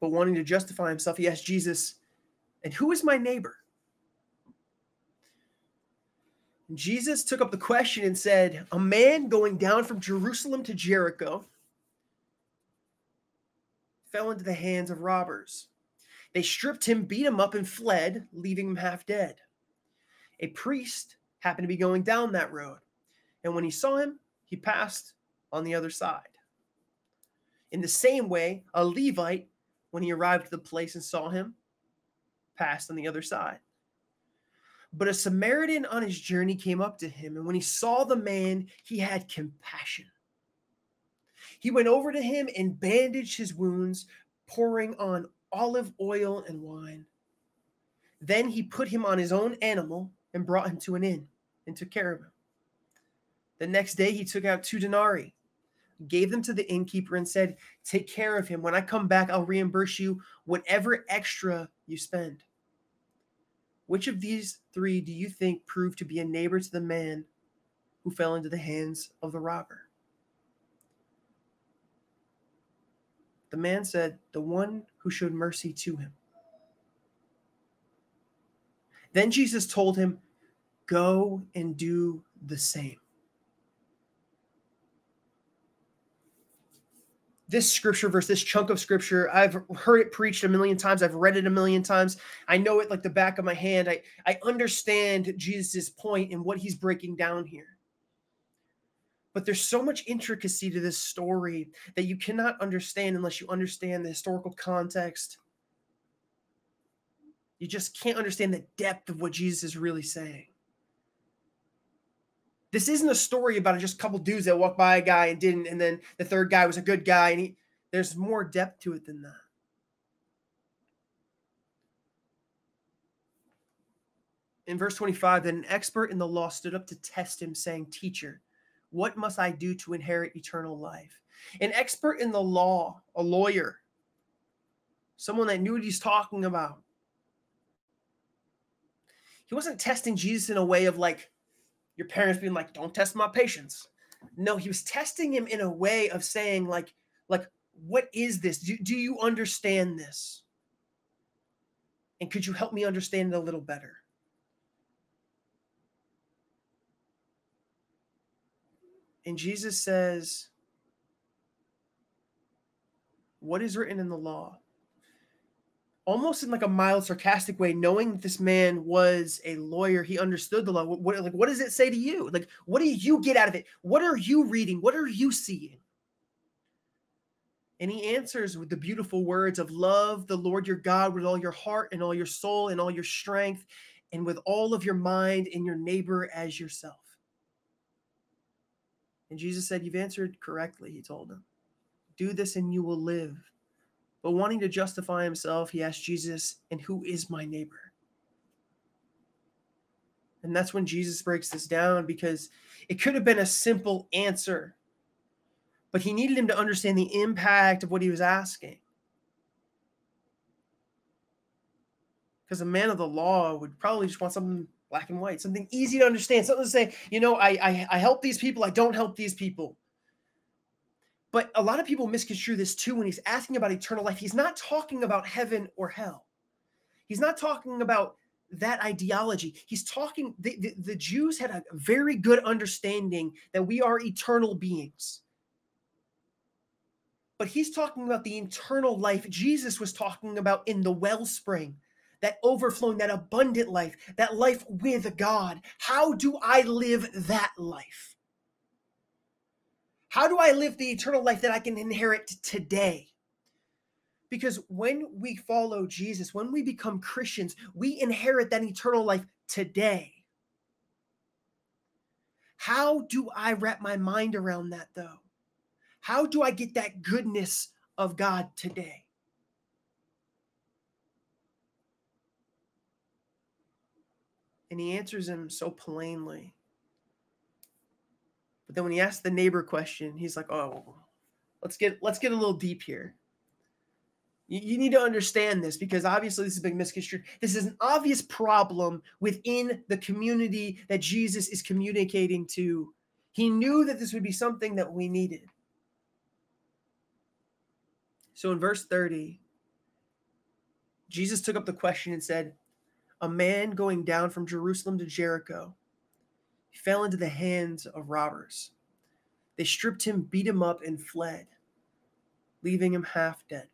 But 0.00 0.10
wanting 0.10 0.34
to 0.34 0.44
justify 0.44 0.90
himself, 0.90 1.16
he 1.16 1.26
asked 1.26 1.46
Jesus, 1.46 1.94
and 2.62 2.74
who 2.74 2.92
is 2.92 3.02
my 3.02 3.16
neighbor? 3.16 3.56
Jesus 6.74 7.24
took 7.24 7.40
up 7.40 7.50
the 7.50 7.56
question 7.56 8.04
and 8.04 8.18
said, 8.18 8.66
A 8.70 8.78
man 8.78 9.28
going 9.28 9.56
down 9.56 9.84
from 9.84 9.98
Jerusalem 9.98 10.62
to 10.64 10.74
Jericho 10.74 11.46
fell 14.12 14.30
into 14.30 14.44
the 14.44 14.52
hands 14.52 14.90
of 14.90 15.00
robbers. 15.00 15.68
They 16.34 16.42
stripped 16.42 16.84
him, 16.84 17.04
beat 17.04 17.24
him 17.24 17.40
up, 17.40 17.54
and 17.54 17.66
fled, 17.66 18.26
leaving 18.34 18.68
him 18.68 18.76
half 18.76 19.06
dead. 19.06 19.36
A 20.40 20.48
priest 20.48 21.16
happened 21.38 21.64
to 21.64 21.68
be 21.68 21.76
going 21.78 22.02
down 22.02 22.32
that 22.32 22.52
road, 22.52 22.78
and 23.42 23.54
when 23.54 23.64
he 23.64 23.70
saw 23.70 23.96
him, 23.96 24.18
he 24.46 24.56
passed 24.56 25.12
on 25.52 25.64
the 25.64 25.74
other 25.74 25.90
side. 25.90 26.22
In 27.72 27.80
the 27.80 27.88
same 27.88 28.28
way, 28.28 28.64
a 28.74 28.84
Levite, 28.84 29.48
when 29.90 30.02
he 30.02 30.12
arrived 30.12 30.44
at 30.44 30.50
the 30.50 30.58
place 30.58 30.94
and 30.94 31.04
saw 31.04 31.28
him, 31.28 31.54
passed 32.56 32.90
on 32.90 32.96
the 32.96 33.08
other 33.08 33.22
side. 33.22 33.58
But 34.92 35.08
a 35.08 35.14
Samaritan 35.14 35.84
on 35.84 36.02
his 36.02 36.18
journey 36.18 36.54
came 36.54 36.80
up 36.80 36.98
to 36.98 37.08
him, 37.08 37.36
and 37.36 37.44
when 37.44 37.54
he 37.54 37.60
saw 37.60 38.04
the 38.04 38.16
man, 38.16 38.68
he 38.84 38.98
had 38.98 39.28
compassion. 39.28 40.06
He 41.58 41.70
went 41.70 41.88
over 41.88 42.12
to 42.12 42.22
him 42.22 42.48
and 42.56 42.78
bandaged 42.78 43.36
his 43.36 43.52
wounds, 43.52 44.06
pouring 44.46 44.94
on 44.96 45.28
olive 45.52 45.92
oil 46.00 46.44
and 46.48 46.62
wine. 46.62 47.04
Then 48.20 48.48
he 48.48 48.62
put 48.62 48.88
him 48.88 49.04
on 49.04 49.18
his 49.18 49.32
own 49.32 49.56
animal 49.60 50.10
and 50.32 50.46
brought 50.46 50.68
him 50.68 50.78
to 50.78 50.94
an 50.94 51.04
inn 51.04 51.28
and 51.66 51.76
took 51.76 51.90
care 51.90 52.12
of 52.12 52.20
him. 52.20 52.30
The 53.58 53.66
next 53.66 53.94
day 53.94 54.12
he 54.12 54.24
took 54.24 54.44
out 54.44 54.62
two 54.62 54.78
denarii, 54.78 55.34
gave 56.08 56.30
them 56.30 56.42
to 56.42 56.52
the 56.52 56.70
innkeeper, 56.70 57.16
and 57.16 57.28
said, 57.28 57.56
Take 57.84 58.06
care 58.06 58.36
of 58.36 58.48
him. 58.48 58.62
When 58.62 58.74
I 58.74 58.80
come 58.80 59.08
back, 59.08 59.30
I'll 59.30 59.46
reimburse 59.46 59.98
you 59.98 60.20
whatever 60.44 61.04
extra 61.08 61.68
you 61.86 61.96
spend. 61.96 62.42
Which 63.86 64.08
of 64.08 64.20
these 64.20 64.58
three 64.74 65.00
do 65.00 65.12
you 65.12 65.28
think 65.28 65.64
proved 65.66 65.98
to 65.98 66.04
be 66.04 66.18
a 66.18 66.24
neighbor 66.24 66.60
to 66.60 66.70
the 66.70 66.80
man 66.80 67.24
who 68.04 68.10
fell 68.10 68.34
into 68.34 68.48
the 68.48 68.56
hands 68.56 69.10
of 69.22 69.32
the 69.32 69.40
robber? 69.40 69.82
The 73.50 73.56
man 73.56 73.84
said, 73.84 74.18
The 74.32 74.40
one 74.40 74.82
who 74.98 75.08
showed 75.08 75.32
mercy 75.32 75.72
to 75.72 75.96
him. 75.96 76.12
Then 79.12 79.30
Jesus 79.30 79.66
told 79.66 79.96
him, 79.96 80.18
Go 80.86 81.42
and 81.54 81.76
do 81.76 82.22
the 82.44 82.58
same. 82.58 82.98
This 87.48 87.72
scripture 87.72 88.08
verse, 88.08 88.26
this 88.26 88.42
chunk 88.42 88.70
of 88.70 88.80
scripture, 88.80 89.30
I've 89.32 89.56
heard 89.76 90.00
it 90.00 90.12
preached 90.12 90.42
a 90.44 90.48
million 90.48 90.76
times. 90.76 91.02
I've 91.02 91.14
read 91.14 91.36
it 91.36 91.46
a 91.46 91.50
million 91.50 91.82
times. 91.82 92.16
I 92.48 92.58
know 92.58 92.80
it 92.80 92.90
like 92.90 93.02
the 93.02 93.10
back 93.10 93.38
of 93.38 93.44
my 93.44 93.54
hand. 93.54 93.88
I, 93.88 94.02
I 94.26 94.38
understand 94.42 95.32
Jesus' 95.36 95.88
point 95.88 96.32
and 96.32 96.44
what 96.44 96.58
he's 96.58 96.74
breaking 96.74 97.16
down 97.16 97.46
here. 97.46 97.78
But 99.32 99.44
there's 99.44 99.60
so 99.60 99.82
much 99.82 100.04
intricacy 100.06 100.70
to 100.70 100.80
this 100.80 100.98
story 100.98 101.68
that 101.94 102.04
you 102.04 102.16
cannot 102.16 102.60
understand 102.60 103.16
unless 103.16 103.40
you 103.40 103.46
understand 103.48 104.04
the 104.04 104.08
historical 104.08 104.52
context. 104.52 105.38
You 107.58 107.68
just 107.68 108.00
can't 108.00 108.18
understand 108.18 108.54
the 108.54 108.66
depth 108.76 109.08
of 109.08 109.20
what 109.20 109.32
Jesus 109.32 109.62
is 109.62 109.76
really 109.76 110.02
saying. 110.02 110.46
This 112.76 112.88
isn't 112.88 113.08
a 113.08 113.14
story 113.14 113.56
about 113.56 113.78
just 113.78 113.94
a 113.94 113.96
couple 113.96 114.18
dudes 114.18 114.44
that 114.44 114.58
walked 114.58 114.76
by 114.76 114.98
a 114.98 115.00
guy 115.00 115.28
and 115.28 115.40
didn't, 115.40 115.66
and 115.66 115.80
then 115.80 115.98
the 116.18 116.26
third 116.26 116.50
guy 116.50 116.66
was 116.66 116.76
a 116.76 116.82
good 116.82 117.06
guy, 117.06 117.30
and 117.30 117.40
he, 117.40 117.56
there's 117.90 118.14
more 118.14 118.44
depth 118.44 118.80
to 118.80 118.92
it 118.92 119.06
than 119.06 119.22
that. 119.22 119.32
In 124.66 124.76
verse 124.76 124.94
25, 124.94 125.44
then 125.44 125.56
an 125.56 125.64
expert 125.70 126.10
in 126.10 126.18
the 126.18 126.28
law 126.28 126.50
stood 126.50 126.74
up 126.74 126.86
to 126.88 127.00
test 127.00 127.40
him, 127.40 127.54
saying, 127.54 127.86
Teacher, 127.86 128.42
what 128.90 129.16
must 129.16 129.38
I 129.38 129.52
do 129.52 129.74
to 129.76 129.94
inherit 129.94 130.36
eternal 130.36 130.78
life? 130.78 131.18
An 131.62 131.72
expert 131.72 132.20
in 132.20 132.30
the 132.30 132.42
law, 132.42 133.00
a 133.14 133.22
lawyer, 133.22 133.80
someone 135.16 135.46
that 135.46 135.62
knew 135.62 135.72
what 135.72 135.82
he's 135.82 135.98
talking 135.98 136.44
about. 136.44 136.82
He 139.46 139.54
wasn't 139.54 139.80
testing 139.80 140.14
Jesus 140.14 140.50
in 140.50 140.58
a 140.58 140.64
way 140.64 140.84
of 140.84 140.98
like, 140.98 141.30
your 141.96 142.08
parents 142.08 142.40
being 142.40 142.54
like, 142.54 142.72
don't 142.72 142.94
test 142.94 143.16
my 143.16 143.28
patience. 143.28 143.88
No, 144.36 144.56
he 144.56 144.68
was 144.68 144.82
testing 144.82 145.32
him 145.32 145.46
in 145.46 145.60
a 145.60 145.70
way 145.70 146.08
of 146.10 146.24
saying, 146.24 146.66
like, 146.66 146.92
like, 147.28 147.46
what 147.86 148.08
is 148.12 148.40
this? 148.40 148.58
Do, 148.58 148.76
do 148.78 148.96
you 148.96 149.18
understand 149.20 149.98
this? 149.98 150.42
And 152.20 152.30
could 152.30 152.46
you 152.46 152.52
help 152.52 152.72
me 152.72 152.84
understand 152.84 153.32
it 153.32 153.36
a 153.36 153.40
little 153.40 153.60
better? 153.60 153.98
And 159.26 159.36
Jesus 159.36 159.82
says, 159.82 160.48
What 163.40 163.60
is 163.60 163.76
written 163.76 164.00
in 164.00 164.08
the 164.08 164.16
law? 164.16 164.58
Almost 166.06 166.44
in 166.44 166.50
like 166.50 166.62
a 166.62 166.68
mild 166.68 167.04
sarcastic 167.04 167.58
way 167.58 167.72
knowing 167.72 168.12
that 168.12 168.22
this 168.22 168.38
man 168.38 168.84
was 168.84 169.40
a 169.44 169.56
lawyer 169.56 170.04
he 170.04 170.18
understood 170.18 170.64
the 170.64 170.72
law 170.72 170.84
what, 170.84 171.22
like 171.22 171.32
what 171.32 171.48
does 171.48 171.60
it 171.60 171.72
say 171.72 171.90
to 171.90 171.96
you? 171.96 172.30
Like 172.30 172.48
what 172.64 172.78
do 172.78 172.88
you 172.88 173.20
get 173.20 173.36
out 173.36 173.48
of 173.48 173.54
it? 173.54 173.66
What 173.82 174.02
are 174.02 174.16
you 174.16 174.46
reading? 174.46 174.80
What 174.80 174.94
are 174.94 175.08
you 175.08 175.30
seeing? 175.32 175.78
And 177.80 177.90
he 177.90 178.16
answers 178.16 178.56
with 178.56 178.70
the 178.70 178.76
beautiful 178.76 179.24
words 179.24 179.58
of 179.58 179.70
love 179.70 180.26
the 180.28 180.36
lord 180.36 180.66
your 180.66 180.76
god 180.76 181.12
with 181.12 181.26
all 181.26 181.36
your 181.36 181.50
heart 181.50 181.90
and 181.92 182.02
all 182.02 182.14
your 182.14 182.24
soul 182.24 182.68
and 182.68 182.80
all 182.80 182.90
your 182.90 183.04
strength 183.04 183.66
and 184.12 184.24
with 184.24 184.38
all 184.46 184.72
of 184.72 184.84
your 184.84 184.94
mind 184.94 185.48
and 185.52 185.66
your 185.66 185.76
neighbor 185.76 186.30
as 186.32 186.58
yourself. 186.58 187.00
And 189.30 189.38
jesus 189.40 189.66
said 189.66 189.84
you've 189.84 189.96
answered 189.96 190.38
correctly 190.40 190.92
he 190.92 191.02
told 191.02 191.32
him 191.32 191.42
do 192.16 192.32
this 192.32 192.54
and 192.54 192.72
you 192.72 192.84
will 192.84 193.02
live 193.02 193.36
but 194.26 194.32
wanting 194.32 194.58
to 194.58 194.68
justify 194.68 195.22
himself, 195.22 195.70
he 195.70 195.84
asked 195.84 196.02
Jesus, 196.02 196.56
And 196.72 196.80
who 196.80 197.04
is 197.04 197.30
my 197.30 197.44
neighbor? 197.44 197.92
And 200.42 200.54
that's 200.54 200.74
when 200.74 200.84
Jesus 200.84 201.22
breaks 201.22 201.48
this 201.48 201.68
down 201.68 202.06
because 202.06 202.50
it 202.88 203.00
could 203.00 203.14
have 203.14 203.22
been 203.22 203.38
a 203.38 203.46
simple 203.46 204.08
answer, 204.12 204.74
but 205.92 206.00
he 206.00 206.12
needed 206.12 206.36
him 206.36 206.48
to 206.48 206.58
understand 206.58 206.98
the 206.98 207.22
impact 207.22 207.84
of 207.84 207.92
what 207.92 208.02
he 208.02 208.10
was 208.10 208.20
asking. 208.20 208.78
Because 212.44 212.60
a 212.62 212.64
man 212.64 212.90
of 212.90 212.98
the 212.98 213.06
law 213.06 213.54
would 213.54 213.78
probably 213.78 214.08
just 214.08 214.20
want 214.20 214.32
something 214.32 214.66
black 214.90 215.08
and 215.08 215.20
white, 215.20 215.40
something 215.40 215.68
easy 215.70 216.00
to 216.00 216.04
understand, 216.04 216.46
something 216.46 216.64
to 216.64 216.68
say, 216.68 216.96
you 217.12 217.20
know, 217.20 217.36
I, 217.36 217.50
I, 217.62 217.86
I 217.92 217.98
help 217.98 218.22
these 218.22 218.38
people, 218.38 218.64
I 218.64 218.70
don't 218.70 218.96
help 218.96 219.14
these 219.14 219.34
people. 219.34 219.76
But 221.36 221.50
a 221.54 221.62
lot 221.62 221.78
of 221.78 221.84
people 221.84 222.06
misconstrue 222.06 222.56
this 222.56 222.74
too 222.74 222.94
when 222.94 223.04
he's 223.04 223.20
asking 223.26 223.56
about 223.56 223.70
eternal 223.70 224.02
life. 224.02 224.16
He's 224.16 224.32
not 224.32 224.56
talking 224.56 225.04
about 225.04 225.26
heaven 225.26 225.68
or 225.76 225.86
hell. 225.86 226.24
He's 227.08 227.20
not 227.20 227.36
talking 227.36 227.82
about 227.82 228.16
that 228.52 228.82
ideology. 228.82 229.54
He's 229.66 229.84
talking, 229.84 230.34
the, 230.38 230.56
the, 230.58 230.74
the, 230.78 230.96
Jews 230.96 231.38
had 231.38 231.50
a 231.50 231.62
very 231.72 232.16
good 232.16 232.38
understanding 232.38 233.34
that 233.52 233.64
we 233.64 233.82
are 233.82 234.00
eternal 234.00 234.54
beings. 234.54 235.20
But 237.36 237.48
he's 237.48 237.70
talking 237.70 238.06
about 238.06 238.24
the 238.24 238.38
eternal 238.38 238.98
life 238.98 239.28
Jesus 239.28 239.78
was 239.78 239.92
talking 239.92 240.38
about 240.38 240.66
in 240.66 240.80
the 240.80 240.90
wellspring, 240.90 241.76
that 242.22 242.38
overflowing, 242.44 242.96
that 242.96 243.10
abundant 243.10 243.68
life, 243.68 243.94
that 244.16 244.36
life 244.36 244.64
with 244.70 245.14
God. 245.18 245.60
How 245.76 246.14
do 246.14 246.38
I 246.40 246.62
live 246.62 247.10
that 247.26 247.52
life? 247.58 248.15
How 250.16 250.28
do 250.28 250.38
I 250.38 250.52
live 250.52 250.78
the 250.78 250.90
eternal 250.90 251.22
life 251.22 251.42
that 251.42 251.50
I 251.50 251.58
can 251.58 251.76
inherit 251.76 252.26
today? 252.42 253.08
Because 254.30 254.58
when 254.68 255.08
we 255.12 255.36
follow 255.36 255.86
Jesus, 255.86 256.32
when 256.32 256.50
we 256.50 256.62
become 256.62 257.02
Christians, 257.02 257.54
we 257.74 258.00
inherit 258.00 258.48
that 258.48 258.64
eternal 258.64 259.04
life 259.04 259.26
today. 259.46 260.14
How 262.56 263.00
do 263.02 263.28
I 263.36 263.52
wrap 263.52 263.82
my 263.82 263.98
mind 263.98 264.34
around 264.34 264.70
that 264.70 264.88
though? 264.94 265.20
How 266.00 266.24
do 266.24 266.40
I 266.40 266.50
get 266.50 266.72
that 266.72 267.02
goodness 267.02 267.68
of 267.98 268.16
God 268.16 268.48
today? 268.56 269.04
And 274.70 274.80
he 274.80 274.96
answers 274.96 275.28
him 275.28 275.50
so 275.50 275.70
plainly. 275.70 276.55
But 278.66 278.74
then 278.74 278.84
when 278.84 278.92
he 278.92 279.00
asked 279.00 279.22
the 279.22 279.30
neighbor 279.30 279.62
question, 279.62 280.16
he's 280.16 280.36
like, 280.36 280.50
"Oh, 280.50 280.96
let's 281.62 281.76
get 281.76 281.98
let's 282.02 282.18
get 282.18 282.32
a 282.32 282.36
little 282.36 282.54
deep 282.54 282.82
here. 282.82 283.14
You, 284.48 284.60
you 284.62 284.78
need 284.78 284.92
to 284.92 285.00
understand 285.00 285.62
this 285.62 285.76
because 285.76 286.04
obviously 286.04 286.44
this 286.44 286.54
is 286.54 286.60
a 286.60 286.62
big 286.62 286.76
misconstrued. 286.76 287.24
This 287.40 287.56
is 287.56 287.66
an 287.66 287.76
obvious 287.80 288.22
problem 288.22 289.02
within 289.20 289.82
the 289.88 289.96
community 289.98 290.78
that 290.88 291.00
Jesus 291.00 291.48
is 291.48 291.62
communicating 291.62 292.46
to. 292.52 292.92
He 293.32 293.50
knew 293.50 293.84
that 293.84 293.98
this 293.98 294.12
would 294.12 294.22
be 294.22 294.32
something 294.32 294.76
that 294.76 294.92
we 294.92 295.08
needed. 295.08 295.42
So 298.34 298.52
in 298.52 298.58
verse 298.58 298.84
30, 298.84 299.40
Jesus 301.08 301.40
took 301.40 301.56
up 301.56 301.66
the 301.66 301.72
question 301.72 302.12
and 302.12 302.22
said, 302.22 302.54
A 303.20 303.28
man 303.28 303.70
going 303.70 304.04
down 304.04 304.30
from 304.30 304.46
Jerusalem 304.46 304.98
to 304.98 305.06
Jericho 305.06 305.74
fell 306.76 307.04
into 307.04 307.16
the 307.16 307.28
hands 307.28 307.86
of 307.86 308.10
robbers. 308.10 308.70
They 309.56 309.64
stripped 309.64 310.04
him, 310.04 310.22
beat 310.22 310.46
him 310.46 310.62
up, 310.62 310.82
and 310.84 311.00
fled, 311.00 311.46
leaving 312.62 312.92
him 312.92 313.02
half 313.02 313.42
dead. 313.48 313.68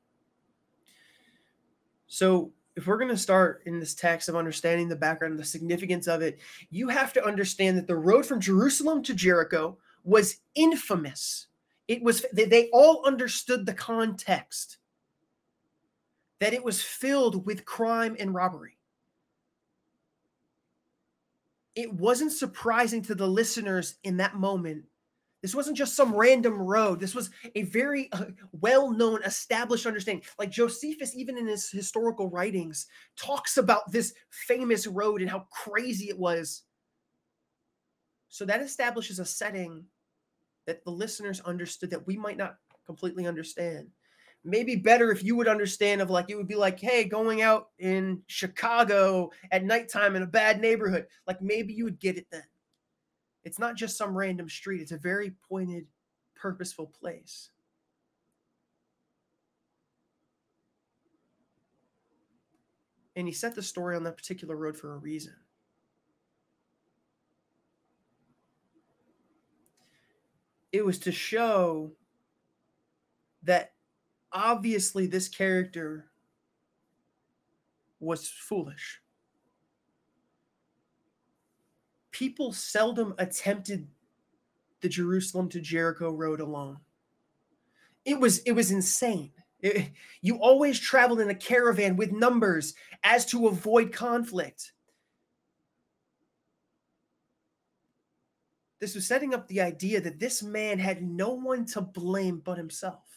So, 2.06 2.52
if 2.75 2.87
we're 2.87 2.99
going 2.99 3.11
to 3.11 3.16
start 3.18 3.62
in 3.66 3.78
this 3.78 3.94
text 3.94 4.28
of 4.30 4.37
understanding 4.37 4.88
the 4.88 4.97
background 4.97 5.32
and 5.32 5.40
the 5.40 5.44
significance 5.44 6.06
of 6.06 6.23
it, 6.23 6.38
you 6.71 6.88
have 6.88 7.12
to 7.12 7.25
understand 7.25 7.76
that 7.76 7.87
the 7.87 7.97
road 7.97 8.25
from 8.25 8.40
Jerusalem 8.40 9.02
to 9.02 9.14
Jericho 9.14 9.76
was 10.04 10.38
infamous. 10.54 11.49
It 11.88 12.02
was 12.02 12.25
they 12.32 12.71
all 12.73 13.04
understood 13.04 13.66
the 13.66 13.75
context 13.75 14.78
that 16.40 16.54
it 16.54 16.64
was 16.64 16.82
filled 16.82 17.44
with 17.44 17.64
crime 17.64 18.16
and 18.18 18.35
robbery 18.35 18.78
it 21.75 21.93
wasn't 21.93 22.33
surprising 22.33 23.02
to 23.02 23.14
the 23.14 23.26
listeners 23.26 23.97
in 24.05 24.19
that 24.19 24.37
moment. 24.37 24.85
This 25.43 25.55
wasn't 25.55 25.76
just 25.76 25.97
some 25.97 26.14
random 26.14 26.55
road. 26.55 27.00
This 27.00 27.17
was 27.17 27.31
a 27.57 27.62
very 27.62 28.09
uh, 28.12 28.26
well 28.52 28.93
known, 28.93 29.25
established 29.25 29.87
understanding. 29.87 30.25
Like 30.38 30.50
Josephus, 30.50 31.17
even 31.17 31.37
in 31.37 31.49
his 31.49 31.69
historical 31.69 32.31
writings, 32.31 32.87
talks 33.17 33.57
about 33.57 33.91
this 33.91 34.14
famous 34.31 34.87
road 34.87 35.21
and 35.21 35.29
how 35.29 35.47
crazy 35.50 36.09
it 36.09 36.19
was. 36.19 36.62
So 38.29 38.45
that 38.45 38.62
establishes 38.62 39.19
a 39.19 39.25
setting 39.25 39.85
that 40.67 40.85
the 40.85 40.93
listeners 40.93 41.41
understood 41.41 41.91
that 41.91 42.07
we 42.07 42.17
might 42.17 42.37
not 42.37 42.57
completely 42.87 43.26
understand 43.26 43.88
maybe 44.44 44.76
better 44.76 45.11
if 45.12 45.22
you 45.22 45.37
would 45.37 45.49
understand 45.49 46.00
of 46.00 46.11
like 46.11 46.28
it 46.28 46.37
would 46.37 46.49
be 46.49 46.56
like 46.56 46.80
hey 46.80 47.04
going 47.04 47.42
out 47.42 47.68
in 47.78 48.20
chicago 48.26 49.30
at 49.52 49.64
nighttime 49.64 50.16
in 50.16 50.22
a 50.22 50.26
bad 50.26 50.61
neighborhood. 50.61 51.06
Like 51.26 51.40
maybe 51.40 51.72
you 51.72 51.84
would 51.84 52.00
get 52.00 52.16
it 52.16 52.26
then. 52.30 52.42
It's 53.44 53.58
not 53.58 53.76
just 53.76 53.96
some 53.96 54.16
random 54.16 54.49
street. 54.49 54.80
It's 54.80 54.92
a 54.92 54.99
very 54.99 55.32
pointed 55.49 55.87
purposeful 56.34 56.87
place. 56.87 57.50
And 63.14 63.26
he 63.26 63.32
set 63.32 63.54
the 63.54 63.62
story 63.62 63.94
on 63.94 64.04
that 64.04 64.16
particular 64.16 64.56
road 64.56 64.76
for 64.76 64.94
a 64.94 64.99
reason. 64.99 65.34
It 70.72 70.84
was 70.84 70.99
to 71.00 71.12
show 71.12 71.92
that 73.42 73.72
obviously 74.33 75.07
this 75.07 75.29
character 75.29 76.07
was 78.01 78.29
foolish. 78.29 79.01
People 82.11 82.53
seldom 82.53 83.15
attempted 83.19 83.89
the 84.81 84.89
Jerusalem 84.89 85.49
to 85.51 85.61
Jericho 85.61 86.11
road 86.11 86.41
alone. 86.41 86.79
It 88.05 88.19
was 88.19 88.41
it 88.41 88.53
was 88.53 88.71
insane. 88.71 89.31
It, 89.61 89.91
you 90.21 90.37
always 90.43 90.79
traveled 90.79 91.21
in 91.21 91.31
a 91.31 91.35
caravan 91.35 91.97
with 91.97 92.11
numbers 92.11 92.75
as 93.05 93.25
to 93.27 93.47
avoid 93.47 93.93
conflict. 93.93 94.73
This 98.81 98.97
was 98.97 99.07
setting 99.07 99.33
up 99.33 99.47
the 99.47 99.61
idea 99.61 100.01
that 100.01 100.19
this 100.19 100.43
man 100.43 100.81
had 100.81 101.05
no 101.05 101.35
one 101.35 101.65
to 101.67 101.81
blame 101.81 102.43
but 102.45 102.59
himself. 102.59 103.12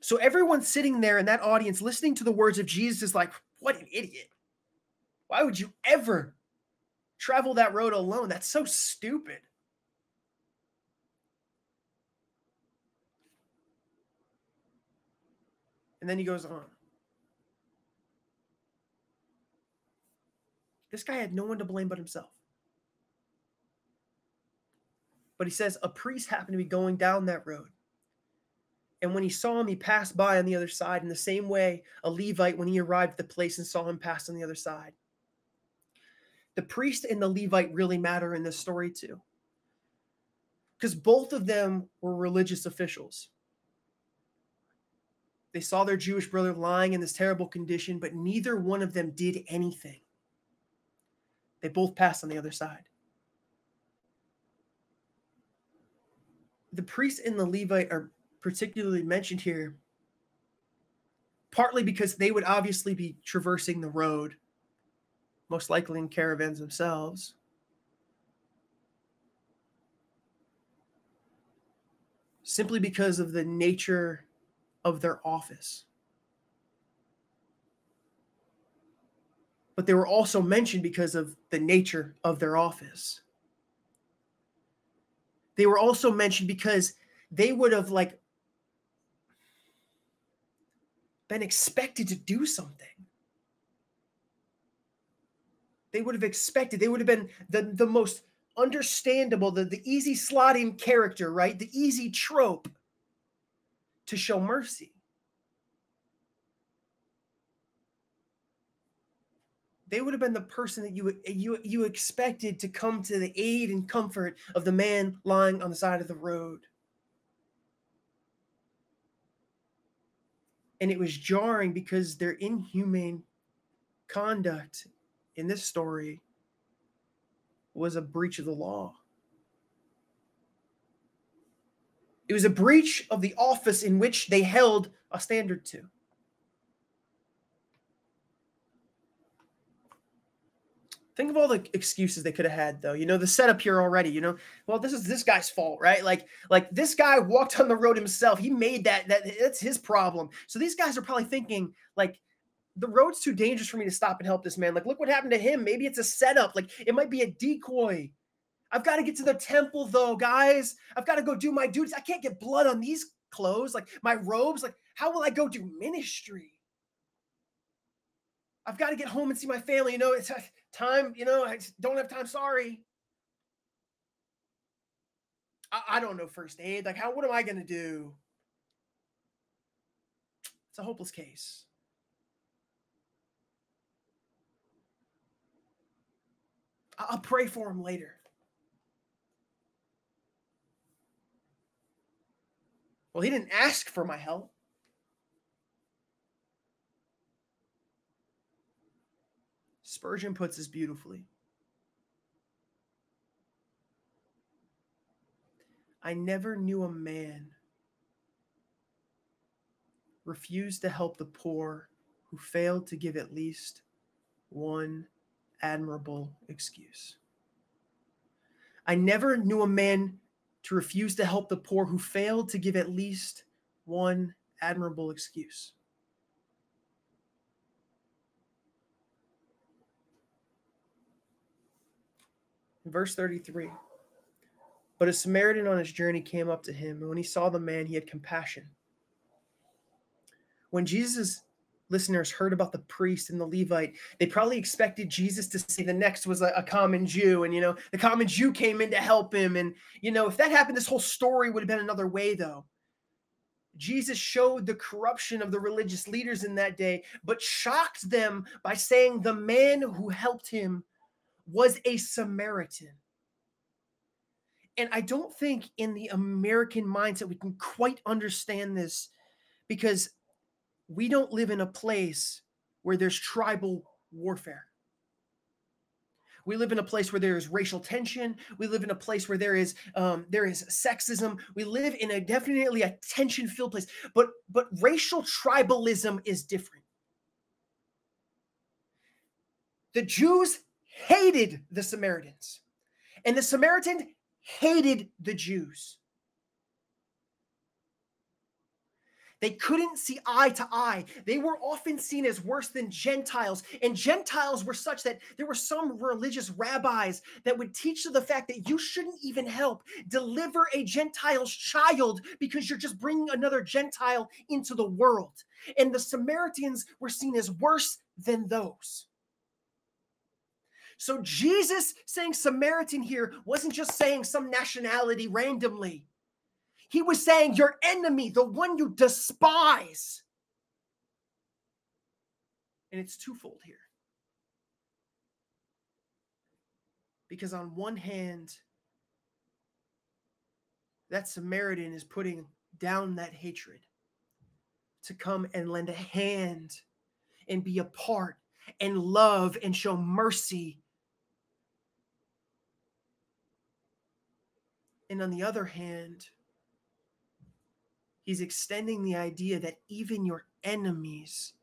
So 0.00 0.16
everyone 0.16 0.62
sitting 0.62 1.00
there 1.00 1.18
in 1.18 1.26
that 1.26 1.42
audience 1.42 1.82
listening 1.82 2.14
to 2.16 2.24
the 2.24 2.32
words 2.32 2.58
of 2.58 2.66
Jesus 2.66 3.02
is 3.02 3.14
like, 3.14 3.32
what 3.58 3.78
an 3.78 3.86
idiot. 3.92 4.30
Why 5.28 5.42
would 5.42 5.60
you 5.60 5.72
ever 5.84 6.34
travel 7.18 7.54
that 7.54 7.74
road 7.74 7.92
alone? 7.92 8.28
That's 8.28 8.48
so 8.48 8.64
stupid. 8.64 9.38
And 16.00 16.08
then 16.08 16.18
he 16.18 16.24
goes 16.24 16.46
on. 16.46 16.64
This 20.90 21.04
guy 21.04 21.16
had 21.16 21.34
no 21.34 21.44
one 21.44 21.58
to 21.58 21.64
blame 21.64 21.88
but 21.88 21.98
himself. 21.98 22.30
But 25.38 25.46
he 25.46 25.52
says 25.52 25.78
a 25.82 25.88
priest 25.88 26.28
happened 26.30 26.54
to 26.54 26.58
be 26.58 26.64
going 26.64 26.96
down 26.96 27.26
that 27.26 27.46
road. 27.46 27.68
And 29.02 29.14
when 29.14 29.22
he 29.22 29.30
saw 29.30 29.60
him, 29.60 29.66
he 29.66 29.76
passed 29.76 30.16
by 30.16 30.38
on 30.38 30.44
the 30.44 30.56
other 30.56 30.68
side 30.68 31.02
in 31.02 31.08
the 31.08 31.16
same 31.16 31.48
way 31.48 31.82
a 32.04 32.10
Levite, 32.10 32.58
when 32.58 32.68
he 32.68 32.80
arrived 32.80 33.12
at 33.12 33.16
the 33.18 33.24
place 33.24 33.58
and 33.58 33.66
saw 33.66 33.88
him, 33.88 33.98
passed 33.98 34.28
on 34.28 34.34
the 34.34 34.44
other 34.44 34.54
side. 34.54 34.92
The 36.54 36.62
priest 36.62 37.06
and 37.06 37.22
the 37.22 37.28
Levite 37.28 37.72
really 37.72 37.96
matter 37.96 38.34
in 38.34 38.42
this 38.42 38.58
story, 38.58 38.90
too. 38.90 39.20
Because 40.76 40.94
both 40.94 41.32
of 41.32 41.46
them 41.46 41.88
were 42.00 42.14
religious 42.14 42.66
officials. 42.66 43.28
They 45.52 45.60
saw 45.60 45.84
their 45.84 45.96
Jewish 45.96 46.30
brother 46.30 46.52
lying 46.52 46.92
in 46.92 47.00
this 47.00 47.12
terrible 47.12 47.46
condition, 47.46 47.98
but 47.98 48.14
neither 48.14 48.56
one 48.56 48.82
of 48.82 48.92
them 48.92 49.12
did 49.12 49.44
anything. 49.48 50.00
They 51.60 51.68
both 51.68 51.94
passed 51.94 52.22
on 52.22 52.30
the 52.30 52.38
other 52.38 52.52
side. 52.52 52.84
The 56.72 56.82
priest 56.82 57.20
and 57.24 57.38
the 57.38 57.46
Levite 57.46 57.90
are 57.90 58.10
particularly 58.40 59.02
mentioned 59.02 59.40
here, 59.40 59.76
partly 61.50 61.82
because 61.82 62.14
they 62.14 62.30
would 62.30 62.44
obviously 62.44 62.94
be 62.94 63.16
traversing 63.24 63.80
the 63.80 63.88
road, 63.88 64.34
most 65.48 65.70
likely 65.70 65.98
in 65.98 66.08
caravans 66.08 66.58
themselves. 66.58 67.34
Simply 72.42 72.80
because 72.80 73.20
of 73.20 73.32
the 73.32 73.44
nature 73.44 74.24
of 74.84 75.00
their 75.00 75.24
office. 75.26 75.84
But 79.76 79.86
they 79.86 79.94
were 79.94 80.06
also 80.06 80.42
mentioned 80.42 80.82
because 80.82 81.14
of 81.14 81.36
the 81.50 81.60
nature 81.60 82.16
of 82.24 82.38
their 82.38 82.56
office. 82.56 83.20
They 85.56 85.66
were 85.66 85.78
also 85.78 86.10
mentioned 86.10 86.48
because 86.48 86.94
they 87.30 87.52
would 87.52 87.72
have 87.72 87.90
like 87.90 88.19
been 91.30 91.42
expected 91.42 92.08
to 92.08 92.16
do 92.16 92.44
something. 92.44 92.88
They 95.92 96.02
would 96.02 96.16
have 96.16 96.24
expected, 96.24 96.80
they 96.80 96.88
would 96.88 97.00
have 97.00 97.06
been 97.06 97.28
the, 97.48 97.62
the 97.62 97.86
most 97.86 98.22
understandable, 98.58 99.52
the, 99.52 99.64
the 99.64 99.80
easy 99.90 100.14
slotting 100.14 100.76
character, 100.76 101.32
right? 101.32 101.56
The 101.56 101.70
easy 101.72 102.10
trope 102.10 102.68
to 104.08 104.16
show 104.16 104.40
mercy. 104.40 104.92
They 109.88 110.00
would 110.00 110.14
have 110.14 110.20
been 110.20 110.32
the 110.32 110.40
person 110.40 110.84
that 110.84 110.94
you 110.94 111.16
you 111.26 111.58
you 111.64 111.82
expected 111.82 112.60
to 112.60 112.68
come 112.68 113.02
to 113.02 113.18
the 113.18 113.32
aid 113.34 113.70
and 113.70 113.88
comfort 113.88 114.38
of 114.54 114.64
the 114.64 114.70
man 114.70 115.16
lying 115.24 115.62
on 115.62 115.70
the 115.70 115.74
side 115.74 116.00
of 116.00 116.06
the 116.06 116.14
road. 116.14 116.60
And 120.80 120.90
it 120.90 120.98
was 120.98 121.16
jarring 121.16 121.72
because 121.72 122.16
their 122.16 122.32
inhumane 122.32 123.22
conduct 124.08 124.86
in 125.36 125.46
this 125.46 125.64
story 125.64 126.22
was 127.74 127.96
a 127.96 128.02
breach 128.02 128.38
of 128.38 128.46
the 128.46 128.52
law. 128.52 128.94
It 132.28 132.32
was 132.32 132.44
a 132.44 132.50
breach 132.50 133.06
of 133.10 133.20
the 133.20 133.34
office 133.36 133.82
in 133.82 133.98
which 133.98 134.28
they 134.28 134.42
held 134.42 134.90
a 135.10 135.20
standard 135.20 135.64
to. 135.66 135.88
Think 141.16 141.30
of 141.30 141.36
all 141.36 141.48
the 141.48 141.68
excuses 141.74 142.22
they 142.22 142.32
could 142.32 142.44
have 142.44 142.54
had, 142.54 142.80
though. 142.80 142.92
You 142.92 143.06
know, 143.06 143.18
the 143.18 143.26
setup 143.26 143.60
here 143.60 143.80
already. 143.80 144.10
You 144.10 144.20
know, 144.20 144.36
well, 144.66 144.78
this 144.78 144.92
is 144.92 145.04
this 145.04 145.22
guy's 145.22 145.50
fault, 145.50 145.78
right? 145.80 146.04
Like, 146.04 146.26
like 146.50 146.70
this 146.70 146.94
guy 146.94 147.18
walked 147.18 147.60
on 147.60 147.68
the 147.68 147.76
road 147.76 147.96
himself. 147.96 148.38
He 148.38 148.50
made 148.50 148.84
that. 148.84 149.08
That 149.08 149.22
that's 149.38 149.60
his 149.60 149.78
problem. 149.78 150.30
So 150.46 150.58
these 150.58 150.74
guys 150.74 150.96
are 150.96 151.02
probably 151.02 151.24
thinking, 151.24 151.74
like, 151.96 152.18
the 152.76 152.88
road's 152.88 153.20
too 153.20 153.34
dangerous 153.34 153.68
for 153.68 153.76
me 153.76 153.84
to 153.84 153.90
stop 153.90 154.18
and 154.20 154.26
help 154.26 154.44
this 154.44 154.56
man. 154.56 154.74
Like, 154.74 154.86
look 154.86 155.00
what 155.00 155.08
happened 155.08 155.32
to 155.32 155.38
him. 155.38 155.64
Maybe 155.64 155.86
it's 155.86 155.98
a 155.98 156.04
setup. 156.04 156.54
Like, 156.54 156.70
it 156.86 156.94
might 156.94 157.10
be 157.10 157.22
a 157.22 157.30
decoy. 157.30 158.10
I've 158.72 158.84
got 158.84 158.96
to 158.96 159.02
get 159.02 159.16
to 159.16 159.24
the 159.24 159.34
temple 159.34 159.86
though, 159.86 160.16
guys. 160.16 160.76
I've 160.96 161.06
got 161.06 161.16
to 161.16 161.22
go 161.22 161.34
do 161.34 161.50
my 161.50 161.66
duties. 161.66 161.92
I 161.92 162.00
can't 162.00 162.22
get 162.22 162.38
blood 162.38 162.66
on 162.66 162.80
these 162.80 163.06
clothes, 163.30 163.74
like 163.74 163.88
my 164.02 164.14
robes. 164.14 164.62
Like, 164.62 164.74
how 164.94 165.12
will 165.12 165.22
I 165.22 165.30
go 165.30 165.48
do 165.48 165.68
ministry? 165.78 166.54
I've 168.66 168.78
got 168.78 168.90
to 168.90 168.96
get 168.96 169.08
home 169.08 169.30
and 169.30 169.38
see 169.38 169.48
my 169.48 169.58
family. 169.58 169.92
You 169.92 169.98
know, 169.98 170.12
it's 170.12 170.30
time, 170.72 171.12
you 171.16 171.24
know, 171.24 171.44
I 171.44 171.58
don't 171.80 171.96
have 171.96 172.08
time. 172.08 172.26
Sorry. 172.26 172.80
I, 175.72 175.82
I 175.88 176.00
don't 176.00 176.16
know 176.16 176.26
first 176.26 176.60
aid. 176.60 176.84
Like, 176.84 176.96
how, 176.96 177.12
what 177.12 177.24
am 177.24 177.32
I 177.32 177.42
going 177.42 177.58
to 177.58 177.64
do? 177.64 178.12
It's 180.70 180.78
a 180.78 180.82
hopeless 180.82 181.10
case. 181.10 181.64
I'll 186.98 187.18
pray 187.18 187.46
for 187.46 187.70
him 187.70 187.82
later. 187.82 188.14
Well, 193.12 193.22
he 193.22 193.30
didn't 193.30 193.50
ask 193.52 193.88
for 193.88 194.04
my 194.04 194.16
help. 194.16 194.52
Spurgeon 200.00 200.32
puts 200.32 200.56
this 200.56 200.66
beautifully. 200.66 201.26
I 206.02 206.14
never 206.14 206.56
knew 206.56 206.84
a 206.84 206.90
man 206.90 207.50
refuse 210.24 210.78
to 210.78 210.88
help 210.88 211.18
the 211.18 211.26
poor 211.26 211.90
who 212.30 212.38
failed 212.38 212.86
to 212.86 212.96
give 212.96 213.18
at 213.18 213.34
least 213.34 213.82
one 214.48 215.06
admirable 215.60 216.32
excuse. 216.48 217.16
I 218.86 218.94
never 218.94 219.36
knew 219.36 219.60
a 219.60 219.66
man 219.66 220.18
to 220.62 220.74
refuse 220.74 221.14
to 221.16 221.26
help 221.26 221.50
the 221.50 221.58
poor 221.58 221.84
who 221.84 221.98
failed 221.98 222.48
to 222.48 222.58
give 222.58 222.74
at 222.74 222.88
least 222.88 223.44
one 223.84 224.34
admirable 224.62 225.10
excuse. 225.10 225.74
Verse 232.90 233.14
33 233.14 233.70
But 234.98 235.08
a 235.08 235.12
Samaritan 235.12 235.66
on 235.66 235.78
his 235.78 235.92
journey 235.92 236.20
came 236.20 236.48
up 236.48 236.62
to 236.64 236.72
him, 236.72 236.98
and 237.00 237.08
when 237.08 237.18
he 237.18 237.24
saw 237.24 237.48
the 237.48 237.60
man, 237.60 237.86
he 237.86 237.94
had 237.94 238.06
compassion. 238.06 238.66
When 240.70 240.86
Jesus 240.86 241.42
listeners 241.90 242.30
heard 242.30 242.52
about 242.52 242.72
the 242.72 242.78
priest 242.78 243.30
and 243.30 243.40
the 243.40 243.46
Levite, 243.46 243.94
they 244.18 244.26
probably 244.26 244.56
expected 244.56 245.08
Jesus 245.08 245.48
to 245.48 245.58
say 245.58 245.82
the 245.82 245.92
next 245.92 246.26
was 246.26 246.40
a, 246.40 246.52
a, 246.56 246.62
common 246.62 247.04
Jew. 247.04 247.42
And, 247.44 247.52
you 247.52 247.60
know, 247.60 247.74
the 247.90 247.98
common 247.98 248.28
Jew 248.28 248.52
came 248.52 248.80
in 248.80 248.90
to 248.92 248.96
help 248.96 249.34
him. 249.34 249.56
And, 249.56 249.74
you 250.00 250.12
know, 250.12 250.28
if 250.28 250.36
that 250.36 250.52
happened, 250.52 250.76
this 250.76 250.86
whole 250.86 251.00
story 251.00 251.50
would 251.50 251.62
have 251.62 251.68
been 251.68 251.80
another 251.80 252.06
way, 252.06 252.34
though. 252.34 252.64
Jesus 253.76 254.18
showed 254.18 254.66
the 254.66 254.74
corruption 254.74 255.42
of 255.42 255.50
the 255.50 255.60
religious 255.60 256.06
leaders 256.06 256.44
in 256.44 256.54
that 256.56 256.76
day, 256.76 257.02
but 257.24 257.40
shocked 257.40 258.08
them 258.10 258.44
by 258.62 258.74
saying 258.74 259.20
the 259.20 259.34
man 259.34 259.80
who 259.80 260.08
helped 260.08 260.48
him 260.48 260.84
was 261.52 261.80
a 261.84 261.96
Samaritan. 261.96 262.94
and 264.76 264.88
I 264.92 265.02
don't 265.02 265.36
think 265.36 265.68
in 265.76 265.94
the 265.94 266.08
American 266.08 266.84
mindset 266.84 267.28
we 267.28 267.34
can 267.34 267.54
quite 267.58 268.00
understand 268.06 268.76
this 268.76 269.10
because 269.68 270.10
we 270.88 271.08
don't 271.08 271.32
live 271.32 271.50
in 271.50 271.60
a 271.60 271.66
place 271.66 272.40
where 272.82 272.96
there's 272.96 273.18
tribal 273.18 273.84
warfare. 274.10 274.64
We 276.46 276.56
live 276.56 276.72
in 276.72 276.78
a 276.78 276.82
place 276.82 277.12
where 277.12 277.20
there 277.20 277.36
is 277.36 277.48
racial 277.48 277.78
tension. 277.78 278.36
We 278.56 278.66
live 278.66 278.82
in 278.82 278.90
a 278.90 278.94
place 278.94 279.28
where 279.28 279.36
there 279.36 279.54
is 279.54 279.74
um, 279.94 280.24
there 280.30 280.46
is 280.46 280.64
sexism. 280.70 281.38
We 281.54 281.64
live 281.64 281.94
in 282.00 282.12
a 282.12 282.20
definitely 282.20 282.82
a 282.82 282.96
tension-filled 283.06 283.72
place. 283.72 283.86
But 284.14 284.28
but 284.48 284.66
racial 284.80 285.22
tribalism 285.22 286.20
is 286.24 286.42
different. 286.42 286.84
The 289.92 290.02
Jews 290.02 290.60
hated 290.90 291.62
the 291.70 291.82
Samaritans, 291.82 292.60
and 293.24 293.36
the 293.36 293.42
Samaritan 293.42 294.14
hated 294.40 295.08
the 295.20 295.34
Jews. 295.34 295.98
They 299.40 299.50
couldn't 299.50 299.98
see 299.98 300.20
eye 300.26 300.50
to 300.50 300.68
eye. 300.70 301.06
They 301.24 301.38
were 301.38 301.58
often 301.60 301.98
seen 301.98 302.26
as 302.26 302.44
worse 302.44 302.68
than 302.68 302.90
Gentiles. 302.90 303.62
And 303.82 303.96
Gentiles 303.96 304.64
were 304.64 304.74
such 304.74 305.02
that 305.04 305.20
there 305.38 305.46
were 305.46 305.54
some 305.54 305.98
religious 305.98 306.50
rabbis 306.50 307.22
that 307.44 307.56
would 307.56 307.74
teach 307.74 308.02
to 308.02 308.10
the 308.10 308.20
fact 308.20 308.48
that 308.48 308.68
you 308.68 308.76
shouldn't 308.76 309.18
even 309.22 309.46
help 309.46 309.82
deliver 310.08 310.68
a 310.74 310.84
Gentile's 310.84 311.54
child 311.54 312.20
because 312.38 312.68
you're 312.68 312.78
just 312.78 312.98
bringing 312.98 313.30
another 313.30 313.62
Gentile 313.62 314.28
into 314.50 314.74
the 314.74 314.88
world. 314.88 315.32
And 315.78 315.94
the 315.94 315.98
Samaritans 315.98 316.84
were 317.00 317.08
seen 317.08 317.34
as 317.36 317.50
worse 317.50 317.98
than 318.18 318.46
those. 318.46 319.06
So 321.00 321.22
Jesus 321.22 321.94
saying 322.04 322.34
Samaritan 322.34 323.00
here 323.00 323.32
wasn't 323.46 323.72
just 323.72 323.96
saying 323.96 324.24
some 324.24 324.50
nationality 324.50 325.28
randomly. 325.28 326.04
He 326.90 327.00
was 327.00 327.24
saying, 327.24 327.54
Your 327.54 327.76
enemy, 327.82 328.28
the 328.28 328.44
one 328.44 328.76
you 328.76 328.90
despise. 328.90 330.22
And 332.92 333.00
it's 333.00 333.16
twofold 333.16 333.60
here. 333.64 333.78
Because 337.30 337.54
on 337.54 337.74
one 337.74 337.96
hand, 337.96 338.54
that 341.08 341.28
Samaritan 341.28 341.94
is 341.94 342.04
putting 342.04 342.44
down 342.78 343.16
that 343.16 343.32
hatred 343.32 343.80
to 345.04 345.14
come 345.14 345.46
and 345.54 345.70
lend 345.70 345.88
a 345.88 345.94
hand 345.94 346.72
and 347.48 347.64
be 347.64 347.78
a 347.78 347.84
part 347.84 348.36
and 348.80 348.98
love 348.98 349.56
and 349.62 349.74
show 349.74 349.96
mercy. 349.96 350.79
And 355.10 355.20
on 355.20 355.30
the 355.30 355.42
other 355.42 355.64
hand, 355.64 356.30
He's 358.30 358.40
extending 358.40 359.02
the 359.02 359.16
idea 359.16 359.58
that 359.58 359.78
even 359.88 360.24
your 360.24 360.46
enemies 360.62 361.54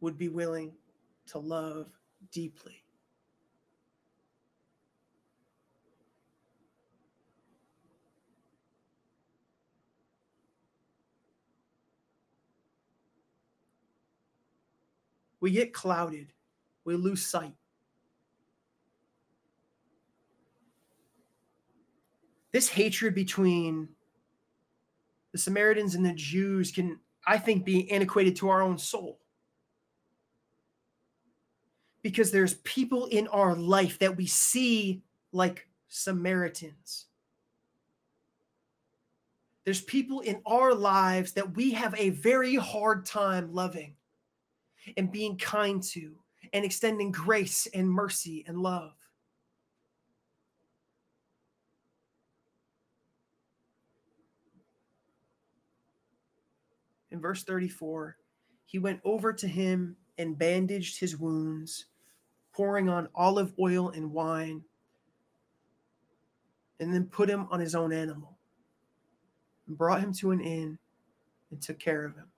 would 0.00 0.16
be 0.16 0.30
willing 0.30 0.72
to 1.26 1.38
love 1.38 1.88
deeply. 2.32 2.82
We 15.40 15.50
get 15.50 15.74
clouded, 15.74 16.32
we 16.86 16.94
lose 16.96 17.26
sight 17.26 17.57
this 22.58 22.68
hatred 22.68 23.14
between 23.14 23.88
the 25.30 25.38
Samaritans 25.38 25.94
and 25.94 26.04
the 26.04 26.12
Jews 26.12 26.72
can, 26.72 26.98
I 27.24 27.38
think, 27.38 27.64
be 27.64 27.88
antiquated 27.88 28.34
to 28.38 28.48
our 28.48 28.62
own 28.62 28.78
soul. 28.78 29.20
Because 32.02 32.32
there's 32.32 32.54
people 32.54 33.06
in 33.06 33.28
our 33.28 33.54
life 33.54 34.00
that 34.00 34.16
we 34.16 34.26
see 34.26 35.04
like 35.30 35.68
Samaritans. 35.86 37.06
There's 39.64 39.82
people 39.82 40.18
in 40.22 40.42
our 40.44 40.74
lives 40.74 41.34
that 41.34 41.54
we 41.54 41.70
have 41.74 41.94
a 41.96 42.10
very 42.10 42.56
hard 42.56 43.06
time 43.06 43.54
loving 43.54 43.94
and 44.96 45.12
being 45.12 45.38
kind 45.38 45.80
to 45.92 46.16
and 46.52 46.64
extending 46.64 47.12
grace 47.12 47.68
and 47.72 47.88
mercy 47.88 48.44
and 48.48 48.58
love. 48.58 48.97
In 57.18 57.22
verse 57.22 57.42
34, 57.42 58.16
he 58.64 58.78
went 58.78 59.00
over 59.04 59.32
to 59.32 59.48
him 59.48 59.96
and 60.18 60.38
bandaged 60.38 61.00
his 61.00 61.16
wounds, 61.16 61.86
pouring 62.52 62.88
on 62.88 63.08
olive 63.12 63.52
oil 63.58 63.90
and 63.90 64.12
wine, 64.12 64.62
and 66.78 66.94
then 66.94 67.06
put 67.06 67.28
him 67.28 67.48
on 67.50 67.58
his 67.58 67.74
own 67.74 67.92
animal, 67.92 68.38
and 69.66 69.76
brought 69.76 70.00
him 70.00 70.12
to 70.12 70.30
an 70.30 70.40
inn 70.40 70.78
and 71.50 71.60
took 71.60 71.80
care 71.80 72.04
of 72.04 72.14
him. 72.14 72.28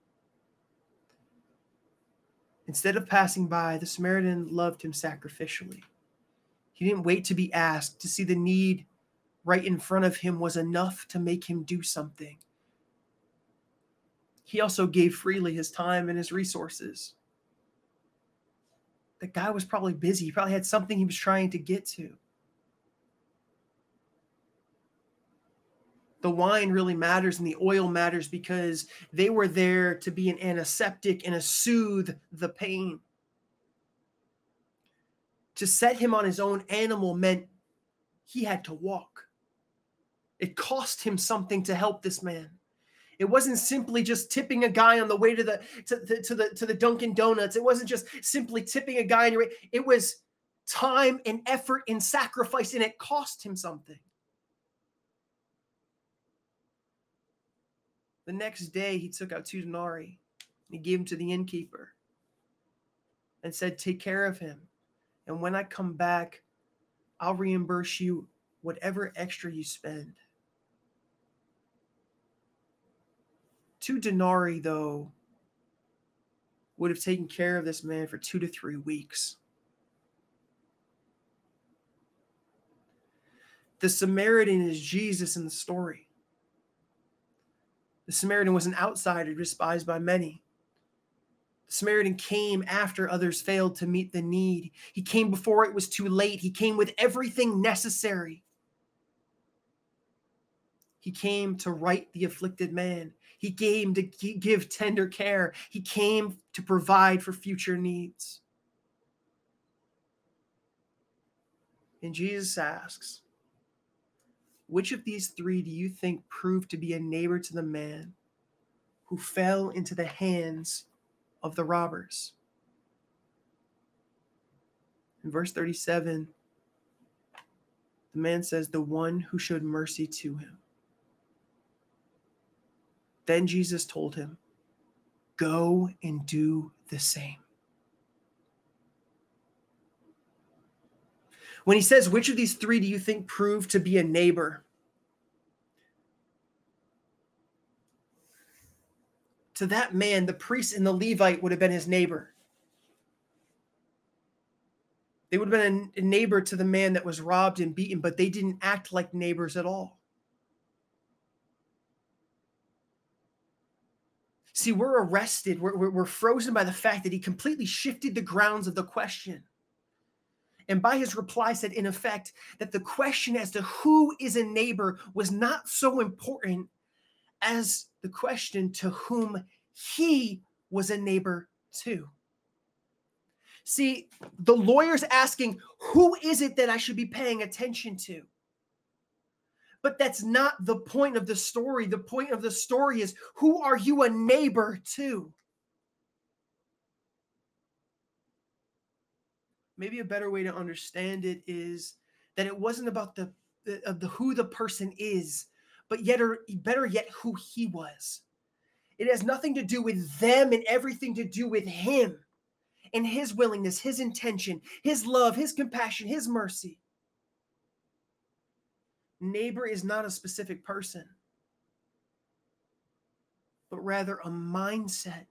Instead 2.67 2.97
of 2.97 3.07
passing 3.07 3.49
by, 3.49 3.77
the 3.77 3.85
Samaritan 3.85 4.49
loved 4.51 4.81
him 4.81 4.93
sacrificially. 4.93 5.83
He 6.73 6.87
didn't 6.87 7.03
wait 7.03 7.27
to 7.27 7.35
be 7.35 7.53
asked 7.53 8.01
to 8.01 8.09
see 8.09 8.25
the 8.25 8.35
need 8.35 8.87
right 9.45 9.65
in 9.65 9.79
front 9.79 10.07
of 10.07 10.17
him 10.17 10.41
was 10.41 10.57
enough 10.57 11.05
to 11.09 11.19
make 11.19 11.45
him 11.45 11.65
do 11.65 11.83
something 11.83 12.39
he 14.51 14.61
also 14.61 14.85
gave 14.85 15.15
freely 15.15 15.55
his 15.55 15.71
time 15.71 16.09
and 16.09 16.19
his 16.19 16.33
resources. 16.33 17.15
The 19.21 19.29
guy 19.29 19.49
was 19.51 19.65
probably 19.65 19.93
busy. 19.93 20.25
He 20.25 20.33
probably 20.33 20.53
had 20.53 20.67
something 20.67 20.99
he 20.99 21.05
was 21.05 21.15
trying 21.15 21.51
to 21.51 21.59
get 21.59 21.87
to. 21.91 22.15
The 26.23 26.33
wine 26.33 26.73
really 26.73 26.97
matters 26.97 27.39
and 27.39 27.47
the 27.47 27.59
oil 27.63 27.87
matters 27.87 28.27
because 28.27 28.89
they 29.13 29.31
were 29.31 29.47
there 29.47 29.95
to 29.99 30.11
be 30.11 30.29
an 30.31 30.41
antiseptic 30.41 31.25
and 31.25 31.35
to 31.37 31.41
soothe 31.41 32.17
the 32.33 32.49
pain. 32.49 32.99
To 35.55 35.67
set 35.69 35.97
him 35.97 36.13
on 36.13 36.25
his 36.25 36.41
own 36.41 36.65
animal 36.71 37.15
meant 37.15 37.47
he 38.25 38.43
had 38.43 38.65
to 38.65 38.75
walk. 38.75 39.29
It 40.41 40.57
cost 40.57 41.05
him 41.05 41.17
something 41.17 41.63
to 41.63 41.75
help 41.77 42.03
this 42.03 42.21
man. 42.21 42.51
It 43.21 43.29
wasn't 43.29 43.59
simply 43.59 44.03
just 44.03 44.33
tipping 44.33 44.65
a 44.65 44.69
guy 44.69 44.99
on 44.99 45.07
the 45.07 45.17
way 45.17 45.35
to 45.35 45.45
the 45.45 45.61
to, 45.87 46.07
to, 46.07 46.23
to 46.23 46.35
the 46.35 46.49
to 46.57 46.65
the 46.65 46.75
Dunkin' 46.75 47.13
Donuts. 47.13 47.55
It 47.55 47.63
wasn't 47.63 47.91
just 47.91 48.07
simply 48.23 48.63
tipping 48.63 48.97
a 48.97 49.05
guy 49.05 49.27
on 49.27 49.33
your 49.33 49.43
way. 49.43 49.51
It 49.73 49.87
was 49.87 50.17
time 50.67 51.21
and 51.27 51.43
effort 51.47 51.83
and 51.87 52.03
sacrifice, 52.03 52.73
and 52.73 52.83
it 52.83 52.99
cost 52.99 53.45
him 53.45 53.55
something. 53.55 53.99
The 58.25 58.33
next 58.33 58.69
day, 58.69 58.97
he 58.97 59.11
took 59.11 59.33
out 59.33 59.45
two 59.45 59.61
denarii 59.61 60.19
and 60.71 60.79
he 60.79 60.79
gave 60.79 61.01
them 61.01 61.07
to 61.07 61.17
the 61.17 61.33
innkeeper 61.33 61.91
and 63.43 63.55
said, 63.55 63.77
Take 63.77 64.01
care 64.01 64.25
of 64.25 64.39
him. 64.39 64.63
And 65.27 65.43
when 65.43 65.55
I 65.55 65.65
come 65.65 65.93
back, 65.93 66.41
I'll 67.19 67.35
reimburse 67.35 68.01
you 68.01 68.27
whatever 68.63 69.13
extra 69.15 69.53
you 69.53 69.65
spend. 69.65 70.15
Two 73.81 73.99
denarii, 73.99 74.61
though, 74.61 75.11
would 76.77 76.91
have 76.91 77.01
taken 77.01 77.27
care 77.27 77.59
of 77.59 77.65
this 77.65 77.83
man 77.83 78.07
for 78.07 78.19
two 78.19 78.39
to 78.39 78.47
three 78.47 78.77
weeks. 78.77 79.37
The 83.81 83.89
Samaritan 83.89 84.61
is 84.69 84.81
Jesus 84.81 85.37
in 85.37 85.45
the 85.45 85.51
story. 85.51 86.07
The 88.07 88.13
Samaritan 88.13 88.53
was 88.53 88.67
an 88.67 88.75
outsider 88.75 89.35
despised 89.35 89.87
by 89.87 89.99
many. 89.99 90.43
The 91.69 91.75
Samaritan 91.75 92.17
came 92.17 92.65
after 92.67 93.11
others 93.11 93.41
failed 93.41 93.77
to 93.77 93.87
meet 93.87 94.13
the 94.13 94.21
need. 94.21 94.73
He 94.93 95.03
came 95.03 95.31
before 95.31 95.65
it 95.65 95.75
was 95.75 95.89
too 95.89 96.09
late. 96.09 96.41
He 96.41 96.51
came 96.51 96.77
with 96.77 96.93
everything 96.99 97.63
necessary. 97.63 98.43
He 100.99 101.11
came 101.11 101.57
to 101.59 101.71
right 101.71 102.13
the 102.13 102.25
afflicted 102.25 102.73
man. 102.73 103.13
He 103.41 103.51
came 103.53 103.95
to 103.95 104.03
give 104.03 104.69
tender 104.69 105.07
care. 105.07 105.55
He 105.71 105.81
came 105.81 106.37
to 106.53 106.61
provide 106.61 107.23
for 107.23 107.33
future 107.33 107.79
needs. 107.79 108.43
And 112.03 112.15
Jesus 112.15 112.59
asks, 112.59 113.23
Which 114.67 114.93
of 114.93 115.05
these 115.05 115.29
three 115.29 115.63
do 115.63 115.71
you 115.71 115.89
think 115.89 116.29
proved 116.29 116.71
to 116.73 116.77
be 116.77 116.93
a 116.93 117.01
neighbor 117.01 117.39
to 117.39 117.53
the 117.55 117.63
man 117.63 118.13
who 119.07 119.17
fell 119.17 119.71
into 119.71 119.95
the 119.95 120.07
hands 120.07 120.85
of 121.43 121.57
the 121.57 121.65
robbers? 121.65 122.35
In 125.25 125.31
verse 125.31 125.51
37, 125.53 126.29
The 128.13 128.21
man 128.21 128.43
says, 128.43 128.69
The 128.69 128.83
one 128.83 129.21
who 129.21 129.39
showed 129.39 129.63
mercy 129.63 130.07
to 130.07 130.37
him. 130.37 130.60
Then 133.31 133.47
Jesus 133.47 133.85
told 133.85 134.17
him, 134.17 134.39
Go 135.37 135.89
and 136.03 136.27
do 136.27 136.73
the 136.89 136.99
same. 136.99 137.37
When 141.63 141.77
he 141.77 141.81
says, 141.81 142.11
Which 142.11 142.29
of 142.29 142.37
these 142.37 142.55
three 142.55 142.81
do 142.81 142.89
you 142.89 142.99
think 142.99 143.29
proved 143.29 143.71
to 143.71 143.79
be 143.79 143.99
a 143.99 144.03
neighbor? 144.03 144.65
To 149.55 149.67
that 149.67 149.95
man, 149.95 150.27
the 150.27 150.33
priest 150.33 150.75
and 150.75 150.85
the 150.85 150.93
Levite 150.93 151.41
would 151.41 151.53
have 151.53 151.61
been 151.61 151.71
his 151.71 151.87
neighbor. 151.87 152.35
They 155.31 155.39
would 155.39 155.53
have 155.53 155.63
been 155.63 155.93
a 155.97 156.01
neighbor 156.01 156.41
to 156.41 156.57
the 156.57 156.65
man 156.65 156.95
that 156.95 157.05
was 157.05 157.21
robbed 157.21 157.61
and 157.61 157.77
beaten, 157.77 158.01
but 158.01 158.17
they 158.17 158.29
didn't 158.29 158.59
act 158.61 158.93
like 158.93 159.15
neighbors 159.15 159.57
at 159.57 159.67
all. 159.67 160.00
See, 164.61 164.73
we're 164.73 165.05
arrested. 165.05 165.59
We're, 165.59 165.89
we're, 165.89 166.05
frozen 166.05 166.53
by 166.53 166.65
the 166.65 166.73
fact 166.73 167.05
that 167.05 167.15
he 167.15 167.19
completely 167.19 167.65
shifted 167.65 168.15
the 168.15 168.21
grounds 168.21 168.67
of 168.67 168.75
the 168.75 168.85
question. 168.85 169.43
And 170.69 170.83
by 170.83 170.99
his 170.99 171.17
reply, 171.17 171.55
said, 171.55 171.73
in 171.73 171.87
effect, 171.87 172.35
that 172.59 172.71
the 172.71 172.81
question 172.81 173.37
as 173.37 173.51
to 173.53 173.63
who 173.63 174.15
is 174.21 174.37
a 174.37 174.45
neighbor 174.45 174.99
was 175.15 175.31
not 175.31 175.67
so 175.67 176.01
important 176.01 176.69
as 177.41 177.87
the 178.03 178.11
question 178.11 178.71
to 178.73 178.91
whom 178.91 179.43
he 179.73 180.43
was 180.69 180.91
a 180.91 180.99
neighbor 180.99 181.49
to. 181.79 182.07
See, 183.65 184.11
the 184.41 184.55
lawyer's 184.55 185.05
asking, 185.05 185.59
who 185.79 186.15
is 186.23 186.43
it 186.43 186.55
that 186.57 186.69
I 186.69 186.77
should 186.77 186.97
be 186.97 187.07
paying 187.07 187.45
attention 187.45 187.97
to? 187.97 188.25
But 189.83 189.99
that's 189.99 190.23
not 190.23 190.65
the 190.65 190.77
point 190.77 191.17
of 191.17 191.27
the 191.27 191.37
story. 191.37 191.87
The 191.87 191.99
point 191.99 192.33
of 192.33 192.43
the 192.43 192.51
story 192.51 193.01
is, 193.01 193.15
who 193.35 193.63
are 193.63 193.79
you 193.79 194.03
a 194.03 194.11
neighbor 194.11 194.81
to? 194.95 195.33
Maybe 199.79 200.01
a 200.01 200.05
better 200.05 200.31
way 200.31 200.43
to 200.43 200.55
understand 200.55 201.25
it 201.25 201.43
is 201.47 201.95
that 202.37 202.47
it 202.47 202.59
wasn't 202.59 202.89
about 202.89 203.15
the, 203.15 203.33
the 203.65 203.83
of 203.89 204.01
the 204.01 204.09
who 204.09 204.35
the 204.35 204.45
person 204.45 204.93
is, 204.99 205.47
but 205.89 206.05
yet 206.05 206.21
or 206.21 206.41
better 206.57 206.85
yet 206.85 207.09
who 207.15 207.35
he 207.35 207.67
was. 207.67 208.21
It 208.99 209.09
has 209.09 209.23
nothing 209.23 209.55
to 209.55 209.63
do 209.63 209.81
with 209.81 210.19
them 210.19 210.53
and 210.53 210.63
everything 210.65 211.15
to 211.15 211.25
do 211.25 211.49
with 211.49 211.65
him 211.65 212.19
and 212.93 213.07
his 213.07 213.35
willingness, 213.35 213.79
his 213.79 214.01
intention, 214.01 214.61
his 214.83 215.07
love, 215.07 215.37
his 215.37 215.55
compassion, 215.55 216.07
his 216.07 216.29
mercy. 216.29 216.79
Neighbor 219.21 219.67
is 219.67 219.85
not 219.85 220.07
a 220.07 220.11
specific 220.11 220.65
person, 220.65 221.05
but 223.71 223.85
rather 223.85 224.17
a 224.25 224.29
mindset 224.29 225.27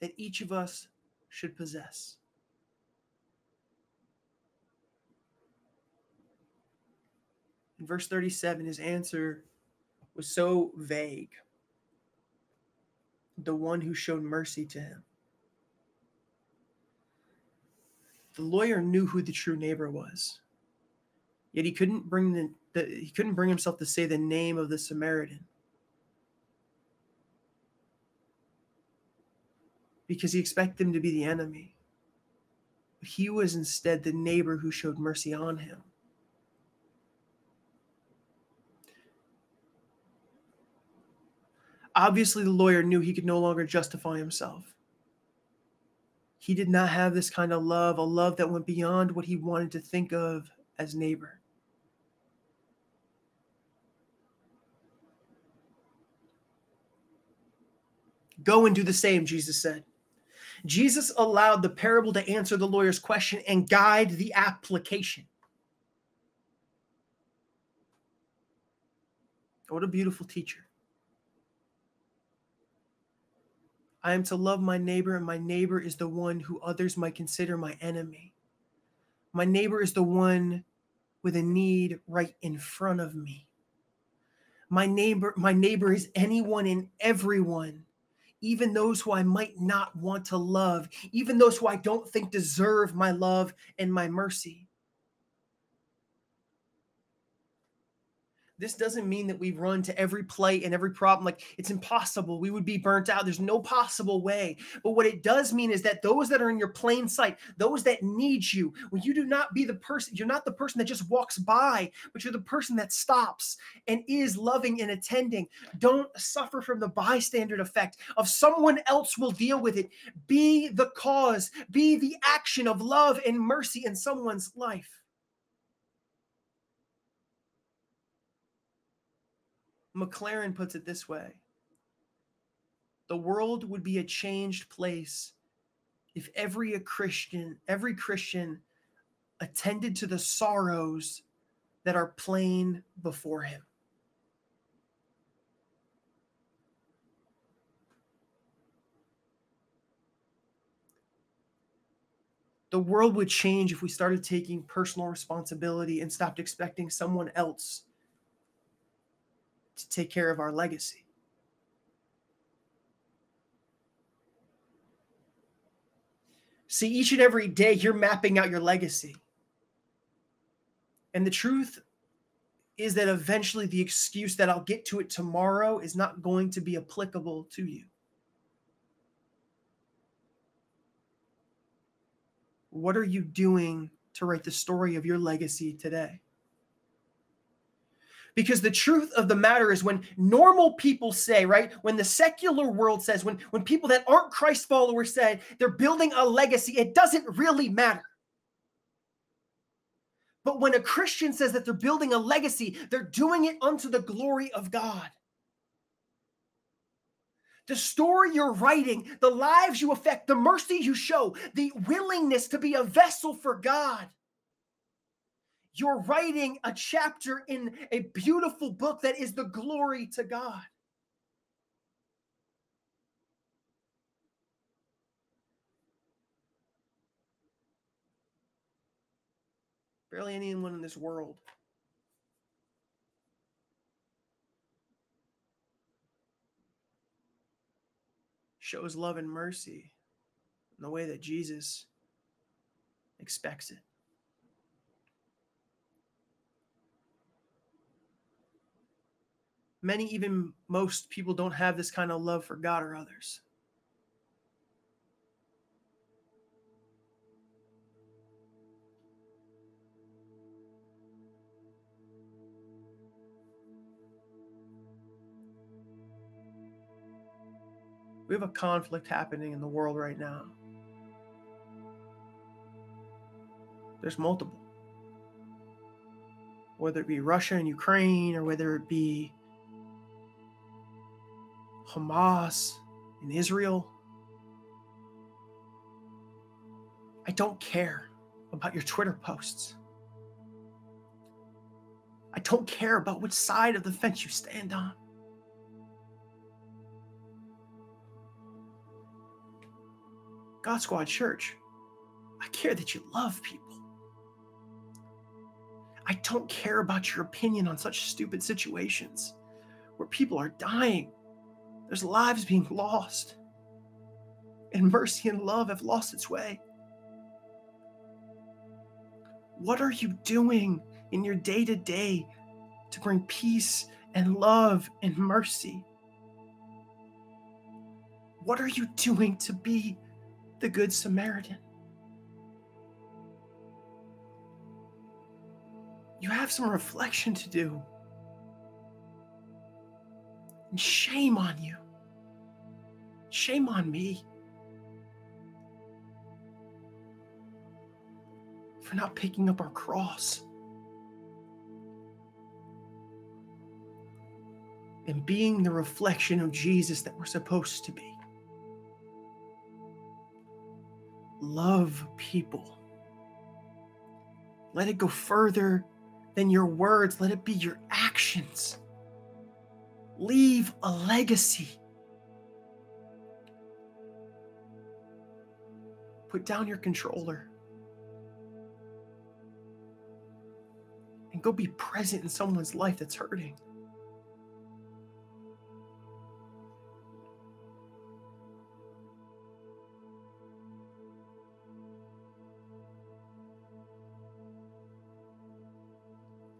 that 0.00 0.14
each 0.16 0.40
of 0.40 0.50
us 0.50 0.88
should 1.28 1.56
possess. 1.56 2.16
In 7.78 7.86
verse 7.86 8.08
37, 8.08 8.64
his 8.64 8.78
answer 8.78 9.44
was 10.14 10.28
so 10.28 10.72
vague. 10.76 11.32
The 13.36 13.54
one 13.54 13.82
who 13.82 13.92
showed 13.92 14.22
mercy 14.22 14.64
to 14.66 14.80
him. 14.80 15.02
The 18.34 18.42
lawyer 18.42 18.80
knew 18.80 19.06
who 19.06 19.20
the 19.20 19.32
true 19.32 19.56
neighbor 19.56 19.90
was. 19.90 20.40
Yet 21.56 21.64
he 21.64 21.72
couldn't 21.72 22.10
bring 22.10 22.34
the, 22.34 22.50
the 22.74 22.84
he 22.84 23.10
couldn't 23.10 23.32
bring 23.32 23.48
himself 23.48 23.78
to 23.78 23.86
say 23.86 24.04
the 24.04 24.18
name 24.18 24.58
of 24.58 24.68
the 24.68 24.78
Samaritan. 24.78 25.40
Because 30.06 30.34
he 30.34 30.38
expected 30.38 30.86
him 30.86 30.92
to 30.92 31.00
be 31.00 31.10
the 31.10 31.24
enemy. 31.24 31.74
But 33.00 33.08
he 33.08 33.30
was 33.30 33.54
instead 33.54 34.02
the 34.02 34.12
neighbor 34.12 34.58
who 34.58 34.70
showed 34.70 34.98
mercy 34.98 35.32
on 35.32 35.56
him. 35.56 35.82
Obviously, 41.94 42.44
the 42.44 42.50
lawyer 42.50 42.82
knew 42.82 43.00
he 43.00 43.14
could 43.14 43.24
no 43.24 43.38
longer 43.38 43.64
justify 43.64 44.18
himself. 44.18 44.74
He 46.38 46.54
did 46.54 46.68
not 46.68 46.90
have 46.90 47.14
this 47.14 47.30
kind 47.30 47.50
of 47.50 47.64
love, 47.64 47.96
a 47.96 48.02
love 48.02 48.36
that 48.36 48.50
went 48.50 48.66
beyond 48.66 49.10
what 49.10 49.24
he 49.24 49.36
wanted 49.36 49.72
to 49.72 49.80
think 49.80 50.12
of 50.12 50.50
as 50.78 50.94
neighbor. 50.94 51.40
Go 58.42 58.66
and 58.66 58.74
do 58.74 58.82
the 58.82 58.92
same, 58.92 59.26
Jesus 59.26 59.60
said. 59.60 59.84
Jesus 60.64 61.12
allowed 61.16 61.62
the 61.62 61.68
parable 61.68 62.12
to 62.12 62.28
answer 62.28 62.56
the 62.56 62.66
lawyer's 62.66 62.98
question 62.98 63.42
and 63.46 63.68
guide 63.68 64.10
the 64.10 64.32
application. 64.34 65.26
What 69.68 69.84
a 69.84 69.88
beautiful 69.88 70.26
teacher. 70.26 70.60
I 74.02 74.14
am 74.14 74.22
to 74.24 74.36
love 74.36 74.60
my 74.60 74.78
neighbor, 74.78 75.16
and 75.16 75.26
my 75.26 75.38
neighbor 75.38 75.80
is 75.80 75.96
the 75.96 76.08
one 76.08 76.38
who 76.38 76.60
others 76.60 76.96
might 76.96 77.16
consider 77.16 77.56
my 77.56 77.76
enemy. 77.80 78.32
My 79.32 79.44
neighbor 79.44 79.82
is 79.82 79.92
the 79.92 80.04
one 80.04 80.64
with 81.24 81.34
a 81.34 81.42
need 81.42 81.98
right 82.06 82.36
in 82.40 82.58
front 82.58 83.00
of 83.00 83.16
me. 83.16 83.48
My 84.70 84.86
neighbor, 84.86 85.34
my 85.36 85.52
neighbor 85.52 85.92
is 85.92 86.08
anyone 86.14 86.66
and 86.66 86.88
everyone, 87.00 87.85
even 88.40 88.72
those 88.72 89.00
who 89.00 89.12
I 89.12 89.22
might 89.22 89.60
not 89.60 89.94
want 89.96 90.24
to 90.26 90.36
love, 90.36 90.88
even 91.12 91.38
those 91.38 91.56
who 91.56 91.66
I 91.66 91.76
don't 91.76 92.08
think 92.08 92.30
deserve 92.30 92.94
my 92.94 93.10
love 93.10 93.54
and 93.78 93.92
my 93.92 94.08
mercy. 94.08 94.65
This 98.58 98.74
doesn't 98.74 99.08
mean 99.08 99.26
that 99.26 99.38
we 99.38 99.52
run 99.52 99.82
to 99.82 99.98
every 99.98 100.24
plight 100.24 100.62
and 100.64 100.72
every 100.72 100.92
problem. 100.92 101.24
Like 101.24 101.42
it's 101.58 101.70
impossible. 101.70 102.40
We 102.40 102.50
would 102.50 102.64
be 102.64 102.78
burnt 102.78 103.08
out. 103.08 103.24
There's 103.24 103.40
no 103.40 103.60
possible 103.60 104.22
way. 104.22 104.56
But 104.82 104.92
what 104.92 105.06
it 105.06 105.22
does 105.22 105.52
mean 105.52 105.70
is 105.70 105.82
that 105.82 106.02
those 106.02 106.28
that 106.28 106.40
are 106.40 106.50
in 106.50 106.58
your 106.58 106.68
plain 106.68 107.08
sight 107.08 107.38
those 107.58 107.82
that 107.84 108.02
need 108.02 108.52
you 108.52 108.72
when 108.90 109.02
you 109.02 109.14
do 109.14 109.24
not 109.24 109.52
be 109.54 109.64
the 109.64 109.74
person 109.74 110.14
you're 110.16 110.26
not 110.26 110.44
the 110.44 110.52
person 110.52 110.78
that 110.78 110.84
just 110.84 111.08
walks 111.08 111.38
by 111.38 111.90
but 112.12 112.24
you're 112.24 112.32
the 112.32 112.38
person 112.40 112.76
that 112.76 112.92
stops 112.92 113.56
and 113.88 114.02
is 114.08 114.36
loving 114.36 114.80
and 114.80 114.90
attending. 114.90 115.46
Don't 115.78 116.08
suffer 116.18 116.62
from 116.62 116.80
the 116.80 116.88
bystander 116.88 117.60
effect 117.60 117.98
of 118.16 118.28
someone 118.28 118.80
else 118.86 119.18
will 119.18 119.30
deal 119.30 119.60
with 119.60 119.76
it. 119.76 119.90
Be 120.26 120.68
the 120.68 120.90
cause. 120.96 121.50
Be 121.70 121.96
the 121.96 122.16
action 122.24 122.66
of 122.66 122.80
love 122.80 123.20
and 123.26 123.38
mercy 123.38 123.84
in 123.84 123.94
someone's 123.94 124.52
life 124.56 124.88
Maclaren 129.96 130.54
puts 130.54 130.74
it 130.74 130.84
this 130.84 131.08
way 131.08 131.32
The 133.08 133.16
world 133.16 133.68
would 133.68 133.82
be 133.82 133.98
a 133.98 134.04
changed 134.04 134.68
place 134.68 135.32
if 136.14 136.28
every 136.34 136.78
Christian, 136.80 137.58
every 137.66 137.94
Christian 137.94 138.60
attended 139.40 139.96
to 139.96 140.06
the 140.06 140.18
sorrows 140.18 141.22
that 141.84 141.96
are 141.96 142.08
plain 142.08 142.82
before 143.02 143.42
him. 143.42 143.62
The 152.70 152.80
world 152.80 153.14
would 153.14 153.28
change 153.28 153.72
if 153.72 153.80
we 153.80 153.88
started 153.88 154.22
taking 154.22 154.62
personal 154.62 155.08
responsibility 155.08 156.00
and 156.00 156.12
stopped 156.12 156.38
expecting 156.38 156.90
someone 156.90 157.30
else 157.34 157.85
to 159.76 159.88
take 159.88 160.10
care 160.10 160.30
of 160.30 160.40
our 160.40 160.52
legacy. 160.52 161.04
See, 166.68 166.88
each 166.88 167.12
and 167.12 167.20
every 167.20 167.48
day 167.48 167.72
you're 167.72 167.94
mapping 167.94 168.38
out 168.38 168.50
your 168.50 168.60
legacy. 168.60 169.16
And 171.14 171.26
the 171.26 171.30
truth 171.30 171.80
is 172.76 172.94
that 172.94 173.08
eventually 173.08 173.66
the 173.66 173.80
excuse 173.80 174.36
that 174.36 174.50
I'll 174.50 174.60
get 174.60 174.84
to 174.86 175.00
it 175.00 175.08
tomorrow 175.08 175.78
is 175.78 175.96
not 175.96 176.20
going 176.20 176.50
to 176.50 176.60
be 176.60 176.76
applicable 176.76 177.48
to 177.52 177.64
you. 177.64 177.84
What 182.70 182.96
are 182.96 183.04
you 183.04 183.22
doing 183.22 183.90
to 184.14 184.26
write 184.26 184.44
the 184.44 184.50
story 184.50 184.96
of 184.96 185.06
your 185.06 185.18
legacy 185.18 185.72
today? 185.72 186.20
Because 188.36 188.60
the 188.60 188.70
truth 188.70 189.10
of 189.14 189.26
the 189.26 189.34
matter 189.34 189.72
is 189.72 189.82
when 189.82 190.04
normal 190.16 190.74
people 190.74 191.12
say 191.12 191.44
right 191.44 191.72
when 191.82 191.96
the 191.96 192.04
secular 192.04 192.68
world 192.70 193.02
says 193.02 193.24
when 193.24 193.38
when 193.50 193.64
people 193.64 193.88
that 193.88 194.04
aren't 194.06 194.30
christ 194.30 194.68
followers 194.68 195.12
say 195.12 195.40
they're 195.58 195.70
building 195.70 196.12
a 196.14 196.24
legacy 196.24 196.72
it 196.78 196.94
doesn't 196.94 197.36
really 197.36 197.68
matter 197.68 198.04
But 200.46 200.60
when 200.60 200.76
a 200.76 200.80
Christian 200.80 201.32
says 201.32 201.50
that 201.52 201.64
they're 201.64 201.74
building 201.74 202.14
a 202.14 202.18
legacy, 202.18 202.78
they're 202.88 203.02
doing 203.02 203.46
it 203.46 203.56
unto 203.60 203.90
the 203.90 203.98
glory 203.98 204.52
of 204.52 204.70
God. 204.70 205.10
The 207.66 207.74
story 207.74 208.32
you're 208.32 208.52
writing, 208.52 209.08
the 209.18 209.28
lives 209.28 209.82
you 209.82 209.90
affect, 209.90 210.28
the 210.28 210.36
mercy 210.36 210.76
you 210.76 210.94
show, 210.94 211.34
the 211.54 211.72
willingness 211.88 212.46
to 212.48 212.58
be 212.58 212.74
a 212.74 212.84
vessel 212.84 213.34
for 213.34 213.56
God. 213.56 214.06
You're 215.78 216.00
writing 216.00 216.58
a 216.64 216.72
chapter 216.72 217.44
in 217.46 217.72
a 217.92 218.00
beautiful 218.14 218.70
book 218.70 219.02
that 219.02 219.18
is 219.18 219.34
the 219.34 219.44
glory 219.44 220.06
to 220.14 220.24
God. 220.24 220.62
Barely 230.10 230.34
anyone 230.34 230.72
in 230.72 230.80
this 230.80 230.96
world 230.96 231.36
shows 238.60 238.96
love 238.96 239.18
and 239.18 239.28
mercy 239.28 239.92
in 240.78 240.82
the 240.82 240.90
way 240.90 241.04
that 241.04 241.20
Jesus 241.20 241.84
expects 243.20 243.70
it. 243.70 243.85
Many, 249.86 250.06
even 250.06 250.52
most 250.66 251.10
people, 251.10 251.32
don't 251.32 251.52
have 251.52 251.76
this 251.76 251.92
kind 251.92 252.10
of 252.10 252.20
love 252.20 252.44
for 252.44 252.56
God 252.56 252.82
or 252.82 252.96
others. 252.96 253.40
We 268.26 268.34
have 268.34 268.42
a 268.42 268.48
conflict 268.48 269.06
happening 269.06 269.52
in 269.52 269.60
the 269.60 269.68
world 269.68 269.96
right 269.96 270.18
now. 270.18 270.46
There's 274.00 274.18
multiple. 274.18 274.58
Whether 276.76 277.02
it 277.02 277.06
be 277.06 277.20
Russia 277.20 277.54
and 277.54 277.68
Ukraine, 277.68 278.34
or 278.34 278.42
whether 278.42 278.74
it 278.74 278.88
be 278.88 279.32
Hamas 281.96 282.78
in 283.22 283.30
Israel. 283.30 283.88
I 287.26 287.32
don't 287.32 287.58
care 287.58 288.10
about 288.52 288.74
your 288.74 288.82
Twitter 288.82 289.18
posts. 289.22 289.76
I 292.34 292.40
don't 292.40 292.66
care 292.66 292.98
about 292.98 293.22
which 293.22 293.32
side 293.32 293.76
of 293.76 293.82
the 293.82 293.92
fence 293.92 294.22
you 294.22 294.30
stand 294.30 294.72
on. 294.72 294.92
God 300.62 300.82
Squad 300.82 301.06
Church, 301.06 301.56
I 302.42 302.48
care 302.48 302.74
that 302.74 302.94
you 302.94 303.02
love 303.14 303.40
people. 303.42 303.62
I 306.08 306.14
don't 306.22 306.48
care 306.48 306.80
about 306.80 307.14
your 307.14 307.24
opinion 307.24 307.66
on 307.66 307.78
such 307.78 308.10
stupid 308.10 308.42
situations 308.42 309.34
where 309.96 310.08
people 310.08 310.38
are 310.38 310.50
dying. 310.58 311.10
There's 311.86 312.04
lives 312.04 312.44
being 312.44 312.66
lost. 312.70 313.36
And 314.72 314.90
mercy 314.90 315.28
and 315.28 315.40
love 315.40 315.68
have 315.68 315.82
lost 315.82 316.12
its 316.12 316.28
way. 316.28 316.60
What 319.58 319.80
are 319.80 319.92
you 319.92 320.08
doing 320.24 320.80
in 321.12 321.24
your 321.24 321.34
day 321.34 321.64
to 321.64 321.76
day 321.76 322.26
to 322.90 323.00
bring 323.00 323.20
peace 323.22 323.86
and 324.14 324.34
love 324.34 324.88
and 325.02 325.16
mercy? 325.16 325.84
What 328.40 328.60
are 328.60 328.68
you 328.68 328.86
doing 328.96 329.36
to 329.38 329.52
be 329.52 329.98
the 330.60 330.68
Good 330.68 330.92
Samaritan. 330.92 331.58
You 336.20 336.30
have 336.30 336.50
some 336.50 336.68
reflection 336.68 337.34
to 337.34 337.48
do. 337.48 337.82
And 340.70 340.80
shame 340.80 341.38
on 341.38 341.60
you. 341.62 341.76
Shame 343.30 343.68
on 343.68 343.90
me 343.90 344.24
for 348.82 348.94
not 348.94 349.14
picking 349.14 349.48
up 349.48 349.60
our 349.60 349.70
cross 349.70 350.42
and 355.06 355.24
being 355.24 355.62
the 355.62 355.70
reflection 355.70 356.40
of 356.40 356.50
Jesus 356.50 357.02
that 357.02 357.16
we're 357.16 357.24
supposed 357.24 357.84
to 357.84 357.92
be. 357.92 358.16
love 361.40 362.06
people. 362.16 362.78
Let 364.74 364.88
it 364.88 364.98
go 364.98 365.08
further 365.08 365.84
than 366.34 366.50
your 366.50 366.66
words, 366.66 367.20
let 367.20 367.30
it 367.30 367.44
be 367.44 367.54
your 367.54 367.78
actions. 367.90 368.78
Leave 370.18 370.72
a 370.82 370.90
legacy. 370.90 371.68
Put 376.30 376.44
down 376.44 376.66
your 376.66 376.78
controller 376.78 377.48
and 381.32 381.42
go 381.42 381.52
be 381.52 381.68
present 381.68 382.22
in 382.22 382.28
someone's 382.28 382.74
life 382.74 382.96
that's 382.98 383.14
hurting. 383.14 383.56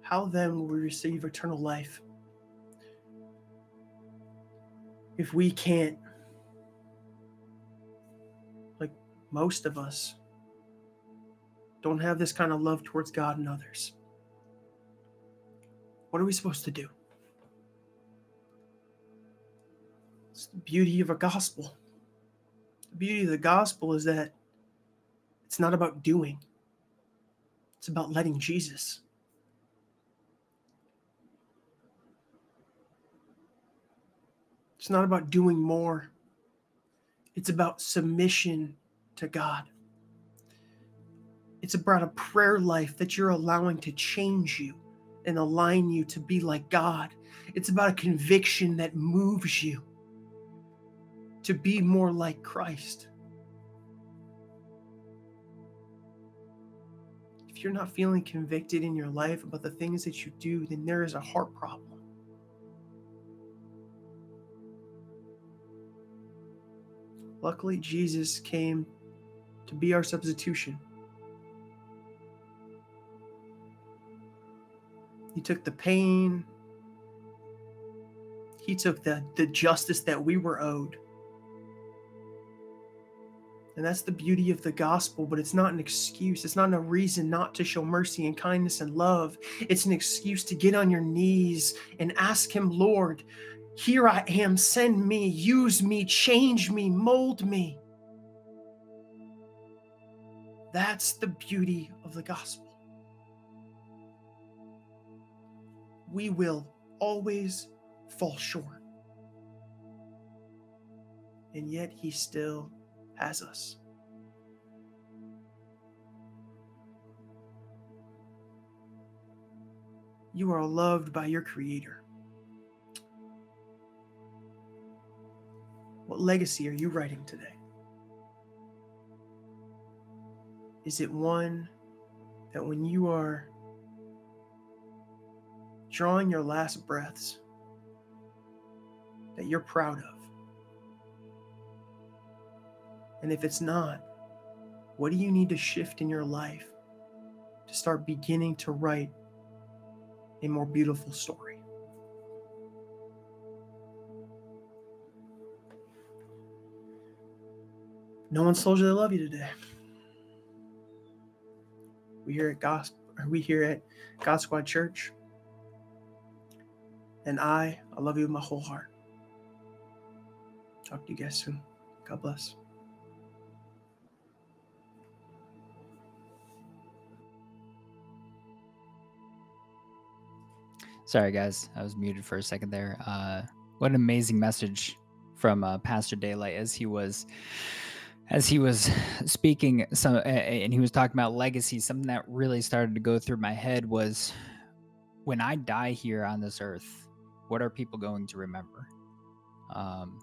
how 0.09 0.25
then 0.25 0.55
will 0.55 0.69
we 0.69 0.79
receive 0.79 1.25
eternal 1.25 1.59
life 1.59 2.01
if 5.19 5.33
we 5.33 5.51
can't, 5.51 5.99
like 8.79 8.93
most 9.31 9.67
of 9.67 9.79
us, 9.79 10.17
don't 11.83 11.99
have 11.99 12.19
this 12.19 12.33
kind 12.33 12.53
of 12.53 12.61
love 12.61 12.83
towards 12.83 13.11
God 13.11 13.39
and 13.39 13.49
others? 13.49 13.93
What 16.11 16.21
are 16.21 16.25
we 16.25 16.33
supposed 16.33 16.65
to 16.65 16.71
do? 16.71 16.89
It's 20.31 20.47
the 20.47 20.59
beauty 20.59 21.01
of 21.01 21.11
a 21.11 21.15
gospel. 21.15 21.77
The 22.91 22.97
beauty 22.97 23.23
of 23.25 23.31
the 23.31 23.39
gospel 23.39 23.95
is 23.95 24.05
that 24.05 24.35
it's 25.47 25.59
not 25.59 25.75
about 25.75 26.03
doing, 26.03 26.39
it's 27.79 27.89
about 27.89 28.13
letting 28.13 28.39
Jesus. 28.39 29.01
It's 34.87 34.91
not 34.93 35.03
about 35.03 35.31
doing 35.31 35.59
more, 35.59 36.13
it's 37.35 37.49
about 37.49 37.81
submission 37.81 38.77
to 39.17 39.27
God. 39.27 39.65
It's 41.61 41.75
about 41.75 42.05
a 42.05 42.07
prayer 42.07 42.61
life 42.61 42.97
that 42.99 43.19
you're 43.19 43.31
allowing 43.31 43.79
to 43.79 43.91
change 43.91 44.61
you 44.61 44.77
and 45.25 45.39
align 45.39 45.91
you 45.91 46.05
to 46.05 46.21
be 46.21 46.39
like 46.39 46.71
God. 46.71 47.11
It's 47.57 47.69
about 47.69 47.91
a 47.91 47.95
conviction 47.95 48.77
that 48.77 48.95
moves 48.95 49.61
you 49.61 49.83
to 51.43 51.53
be 51.53 51.81
more 51.81 52.13
like 52.13 52.41
Christ. 52.45 53.09
If 57.49 57.65
you're 57.65 57.73
not 57.73 57.91
feeling 57.91 58.23
convicted 58.23 58.85
in 58.85 58.95
your 58.95 59.09
life 59.09 59.43
about 59.43 59.63
the 59.63 59.71
things 59.73 60.05
that 60.05 60.25
you 60.25 60.31
do, 60.39 60.65
then 60.65 60.85
there 60.85 61.03
is 61.03 61.15
a 61.15 61.21
heart 61.21 61.53
problem. 61.57 61.96
Luckily, 67.47 67.77
Jesus 67.77 68.41
came 68.41 68.85
to 69.69 69.77
be 69.77 69.95
our 69.95 70.03
substitution. 70.03 70.77
He 75.33 75.41
took 75.41 75.63
the 75.63 75.71
pain, 75.71 76.45
He 78.61 78.75
took 78.75 79.05
the, 79.05 79.23
the 79.37 79.47
justice 79.47 80.01
that 80.01 80.21
we 80.21 80.39
were 80.39 80.61
owed. 80.61 80.97
And 83.77 83.85
that's 83.85 84.03
the 84.03 84.11
beauty 84.11 84.51
of 84.51 84.61
the 84.63 84.73
gospel, 84.73 85.25
but 85.25 85.39
it's 85.39 85.55
not 85.55 85.73
an 85.73 85.79
excuse. 85.79 86.45
It's 86.45 86.57
not 86.57 86.75
a 86.75 86.81
reason 86.81 87.31
not 87.31 87.55
to 87.55 87.63
show 87.63 87.85
mercy 87.85 88.27
and 88.27 88.37
kindness 88.37 88.81
and 88.81 88.97
love. 88.97 89.39
It's 89.61 89.87
an 89.87 89.93
excuse 89.93 90.43
to 90.47 90.57
get 90.57 90.75
on 90.75 90.91
your 90.91 91.01
knees 91.01 91.75
and 92.01 92.13
ask 92.17 92.51
Him, 92.51 92.71
Lord, 92.71 93.23
here 93.77 94.09
I 94.09 94.25
am, 94.29 94.57
send 94.57 95.07
me, 95.07 95.29
use 95.29 95.83
me, 95.83 96.05
change 96.05 96.71
me, 96.71 96.91
mold 96.91 97.47
me. 97.47 97.79
That's 100.73 101.15
the 101.15 101.29
beauty 101.29 101.91
of 102.05 102.15
the 102.15 102.23
gospel. 102.23 102.67
we 106.17 106.31
will 106.31 106.67
always 106.99 107.69
fall 108.19 108.39
short. 108.39 108.83
And 111.55 111.71
yet 111.71 111.93
he 111.93 112.11
still 112.11 112.71
has 113.17 113.43
us. 113.43 113.77
You 120.33 120.53
are 120.53 120.65
loved 120.65 121.13
by 121.13 121.27
your 121.27 121.43
Creator. 121.43 122.03
What 126.07 126.21
legacy 126.21 126.69
are 126.69 126.73
you 126.73 126.89
writing 126.89 127.25
today? 127.25 127.55
Is 130.85 131.01
it 131.01 131.11
one 131.11 131.69
that 132.53 132.65
when 132.65 132.85
you 132.85 133.09
are 133.09 133.49
drawing 135.91 136.31
your 136.31 136.43
last 136.43 136.87
breaths, 136.87 137.41
that 139.37 139.47
you're 139.47 139.61
proud 139.61 139.99
of? 139.99 140.17
And 143.23 143.33
if 143.33 143.43
it's 143.43 143.61
not, 143.61 144.01
what 144.97 145.11
do 145.11 145.19
you 145.19 145.33
need 145.33 145.49
to 145.49 145.57
shift 145.57 146.01
in 146.01 146.09
your 146.09 146.25
life 146.25 146.67
to 147.67 147.75
start 147.75 148.07
beginning 148.07 148.55
to 148.57 148.71
write 148.71 149.11
a 150.43 150.49
more 150.49 150.67
beautiful 150.67 151.13
story? 151.13 151.46
No 158.37 158.43
one's 158.43 158.63
told 158.63 158.79
you 158.79 158.85
they 158.85 158.91
love 158.91 159.15
you 159.15 159.31
today. 159.31 159.49
We 162.27 162.35
here 162.35 162.51
at 162.51 162.61
Gospel, 162.61 162.99
we 163.31 163.41
here 163.41 163.63
at 163.63 163.83
God 164.23 164.43
Squad 164.43 164.67
Church, 164.67 165.11
and 167.25 167.41
I, 167.41 167.81
I 167.97 168.01
love 168.03 168.19
you 168.19 168.25
with 168.25 168.31
my 168.31 168.41
whole 168.41 168.61
heart. 168.61 168.91
Talk 170.87 171.07
to 171.07 171.13
you 171.13 171.17
guys 171.17 171.35
soon. 171.37 171.63
God 172.07 172.21
bless. 172.21 172.57
Sorry, 181.07 181.33
guys, 181.33 181.71
I 181.75 181.83
was 181.83 181.97
muted 181.97 182.23
for 182.23 182.37
a 182.37 182.43
second 182.43 182.69
there. 182.69 182.99
Uh, 183.07 183.45
what 183.79 183.93
an 183.93 183.95
amazing 183.95 184.39
message 184.39 184.99
from 185.37 185.65
uh, 185.65 185.79
Pastor 185.79 186.17
Daelyte 186.17 186.59
as 186.59 186.75
he 186.75 186.85
was 186.85 187.25
as 188.31 188.47
he 188.47 188.59
was 188.59 188.91
speaking 189.25 189.87
some 189.93 190.17
and 190.25 190.73
he 190.73 190.81
was 190.81 190.91
talking 190.91 191.15
about 191.15 191.35
legacy 191.35 191.79
something 191.79 192.07
that 192.07 192.25
really 192.27 192.61
started 192.61 192.95
to 192.95 193.01
go 193.01 193.19
through 193.19 193.37
my 193.37 193.53
head 193.53 193.89
was 193.89 194.33
when 195.25 195.41
i 195.41 195.55
die 195.55 195.93
here 195.93 196.25
on 196.25 196.41
this 196.41 196.61
earth 196.61 197.07
what 197.49 197.63
are 197.63 197.71
people 197.71 197.99
going 197.99 198.27
to 198.27 198.39
remember? 198.39 198.89
Um, 199.75 200.19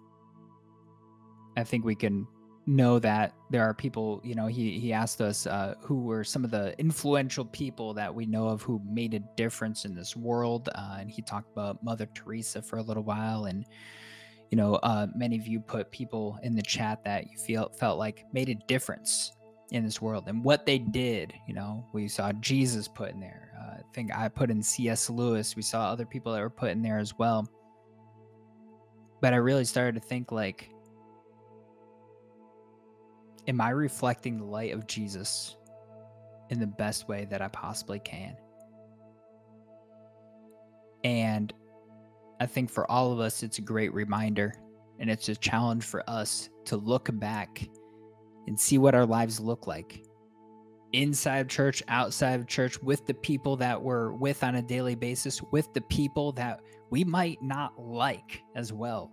i 1.56 1.64
think 1.64 1.86
we 1.86 1.96
can 1.96 2.28
know 2.66 2.98
that 2.98 3.34
there 3.50 3.62
are 3.62 3.74
people 3.74 4.22
you 4.24 4.36
know 4.36 4.48
he 4.48 4.80
he 4.80 4.94
asked 4.94 5.20
us 5.20 5.46
uh, 5.48 5.76
who 5.82 6.02
were 6.04 6.24
some 6.24 6.46
of 6.46 6.52
the 6.52 6.78
influential 6.80 7.44
people 7.46 7.94
that 7.94 8.14
we 8.14 8.26
know 8.26 8.48
of 8.48 8.62
who 8.62 8.82
made 8.86 9.14
a 9.14 9.20
difference 9.36 9.84
in 9.84 9.94
this 9.94 10.16
world 10.16 10.70
uh, 10.76 10.98
and 10.98 11.12
he 11.12 11.22
talked 11.22 11.52
about 11.52 11.84
mother 11.84 12.08
teresa 12.16 12.62
for 12.62 12.78
a 12.78 12.82
little 12.82 13.04
while 13.04 13.46
and 13.46 13.66
you 14.54 14.58
know, 14.58 14.76
uh, 14.84 15.08
many 15.16 15.36
of 15.36 15.48
you 15.48 15.60
put 15.60 15.90
people 15.90 16.38
in 16.44 16.54
the 16.54 16.62
chat 16.62 17.04
that 17.06 17.24
you 17.32 17.40
feel 17.40 17.72
felt 17.80 17.98
like 17.98 18.24
made 18.34 18.50
a 18.50 18.56
difference 18.68 19.32
in 19.72 19.84
this 19.84 20.00
world 20.00 20.26
and 20.28 20.44
what 20.44 20.64
they 20.64 20.78
did. 20.78 21.34
You 21.48 21.56
know, 21.56 21.88
we 21.92 22.08
saw 22.08 22.32
Jesus 22.34 22.88
put 22.88 23.10
in 23.10 23.20
there. 23.20 23.52
Uh, 23.60 23.78
I 23.78 23.82
think 23.96 24.16
I 24.16 24.28
put 24.28 24.52
in 24.52 24.62
C.S. 24.62 25.10
Lewis. 25.10 25.56
We 25.56 25.64
saw 25.64 25.90
other 25.90 26.06
people 26.06 26.32
that 26.34 26.40
were 26.40 26.52
put 26.52 26.70
in 26.70 26.84
there 26.84 27.00
as 27.00 27.18
well. 27.18 27.50
But 29.22 29.34
I 29.34 29.38
really 29.38 29.66
started 29.66 30.00
to 30.00 30.08
think 30.08 30.32
like, 30.32 30.70
am 33.48 33.60
I 33.60 33.72
reflecting 33.72 34.38
the 34.38 34.46
light 34.46 34.72
of 34.72 34.86
Jesus 34.86 35.56
in 36.52 36.60
the 36.60 36.68
best 36.68 37.08
way 37.08 37.26
that 37.32 37.42
I 37.42 37.48
possibly 37.48 37.98
can? 37.98 38.38
And 41.04 41.52
I 42.40 42.46
think 42.46 42.70
for 42.70 42.90
all 42.90 43.12
of 43.12 43.20
us, 43.20 43.44
it's 43.44 43.60
a 43.60 43.62
great 43.62 43.94
reminder 43.94 44.54
and 45.00 45.10
it's 45.10 45.30
a 45.30 45.36
challenge 45.36 45.84
for 45.84 46.08
us 46.10 46.50
to 46.66 46.78
look 46.78 47.10
back 47.14 47.68
and 48.48 48.60
see 48.60 48.78
what 48.78 48.96
our 48.96 49.06
lives 49.06 49.40
look 49.40 49.68
like 49.68 50.04
inside 50.94 51.40
of 51.40 51.48
church, 51.48 51.84
outside 51.88 52.40
of 52.40 52.48
church, 52.48 52.82
with 52.82 53.06
the 53.06 53.14
people 53.14 53.58
that 53.58 53.82
we're 53.82 54.12
with 54.14 54.44
on 54.44 54.56
a 54.56 54.62
daily 54.62 54.96
basis, 54.96 55.42
with 55.52 55.74
the 55.74 55.82
people 55.82 56.32
that 56.34 56.62
we 56.92 57.04
might 57.04 57.42
not 57.42 57.74
like 57.80 58.42
as 58.56 58.72
well. 58.72 59.12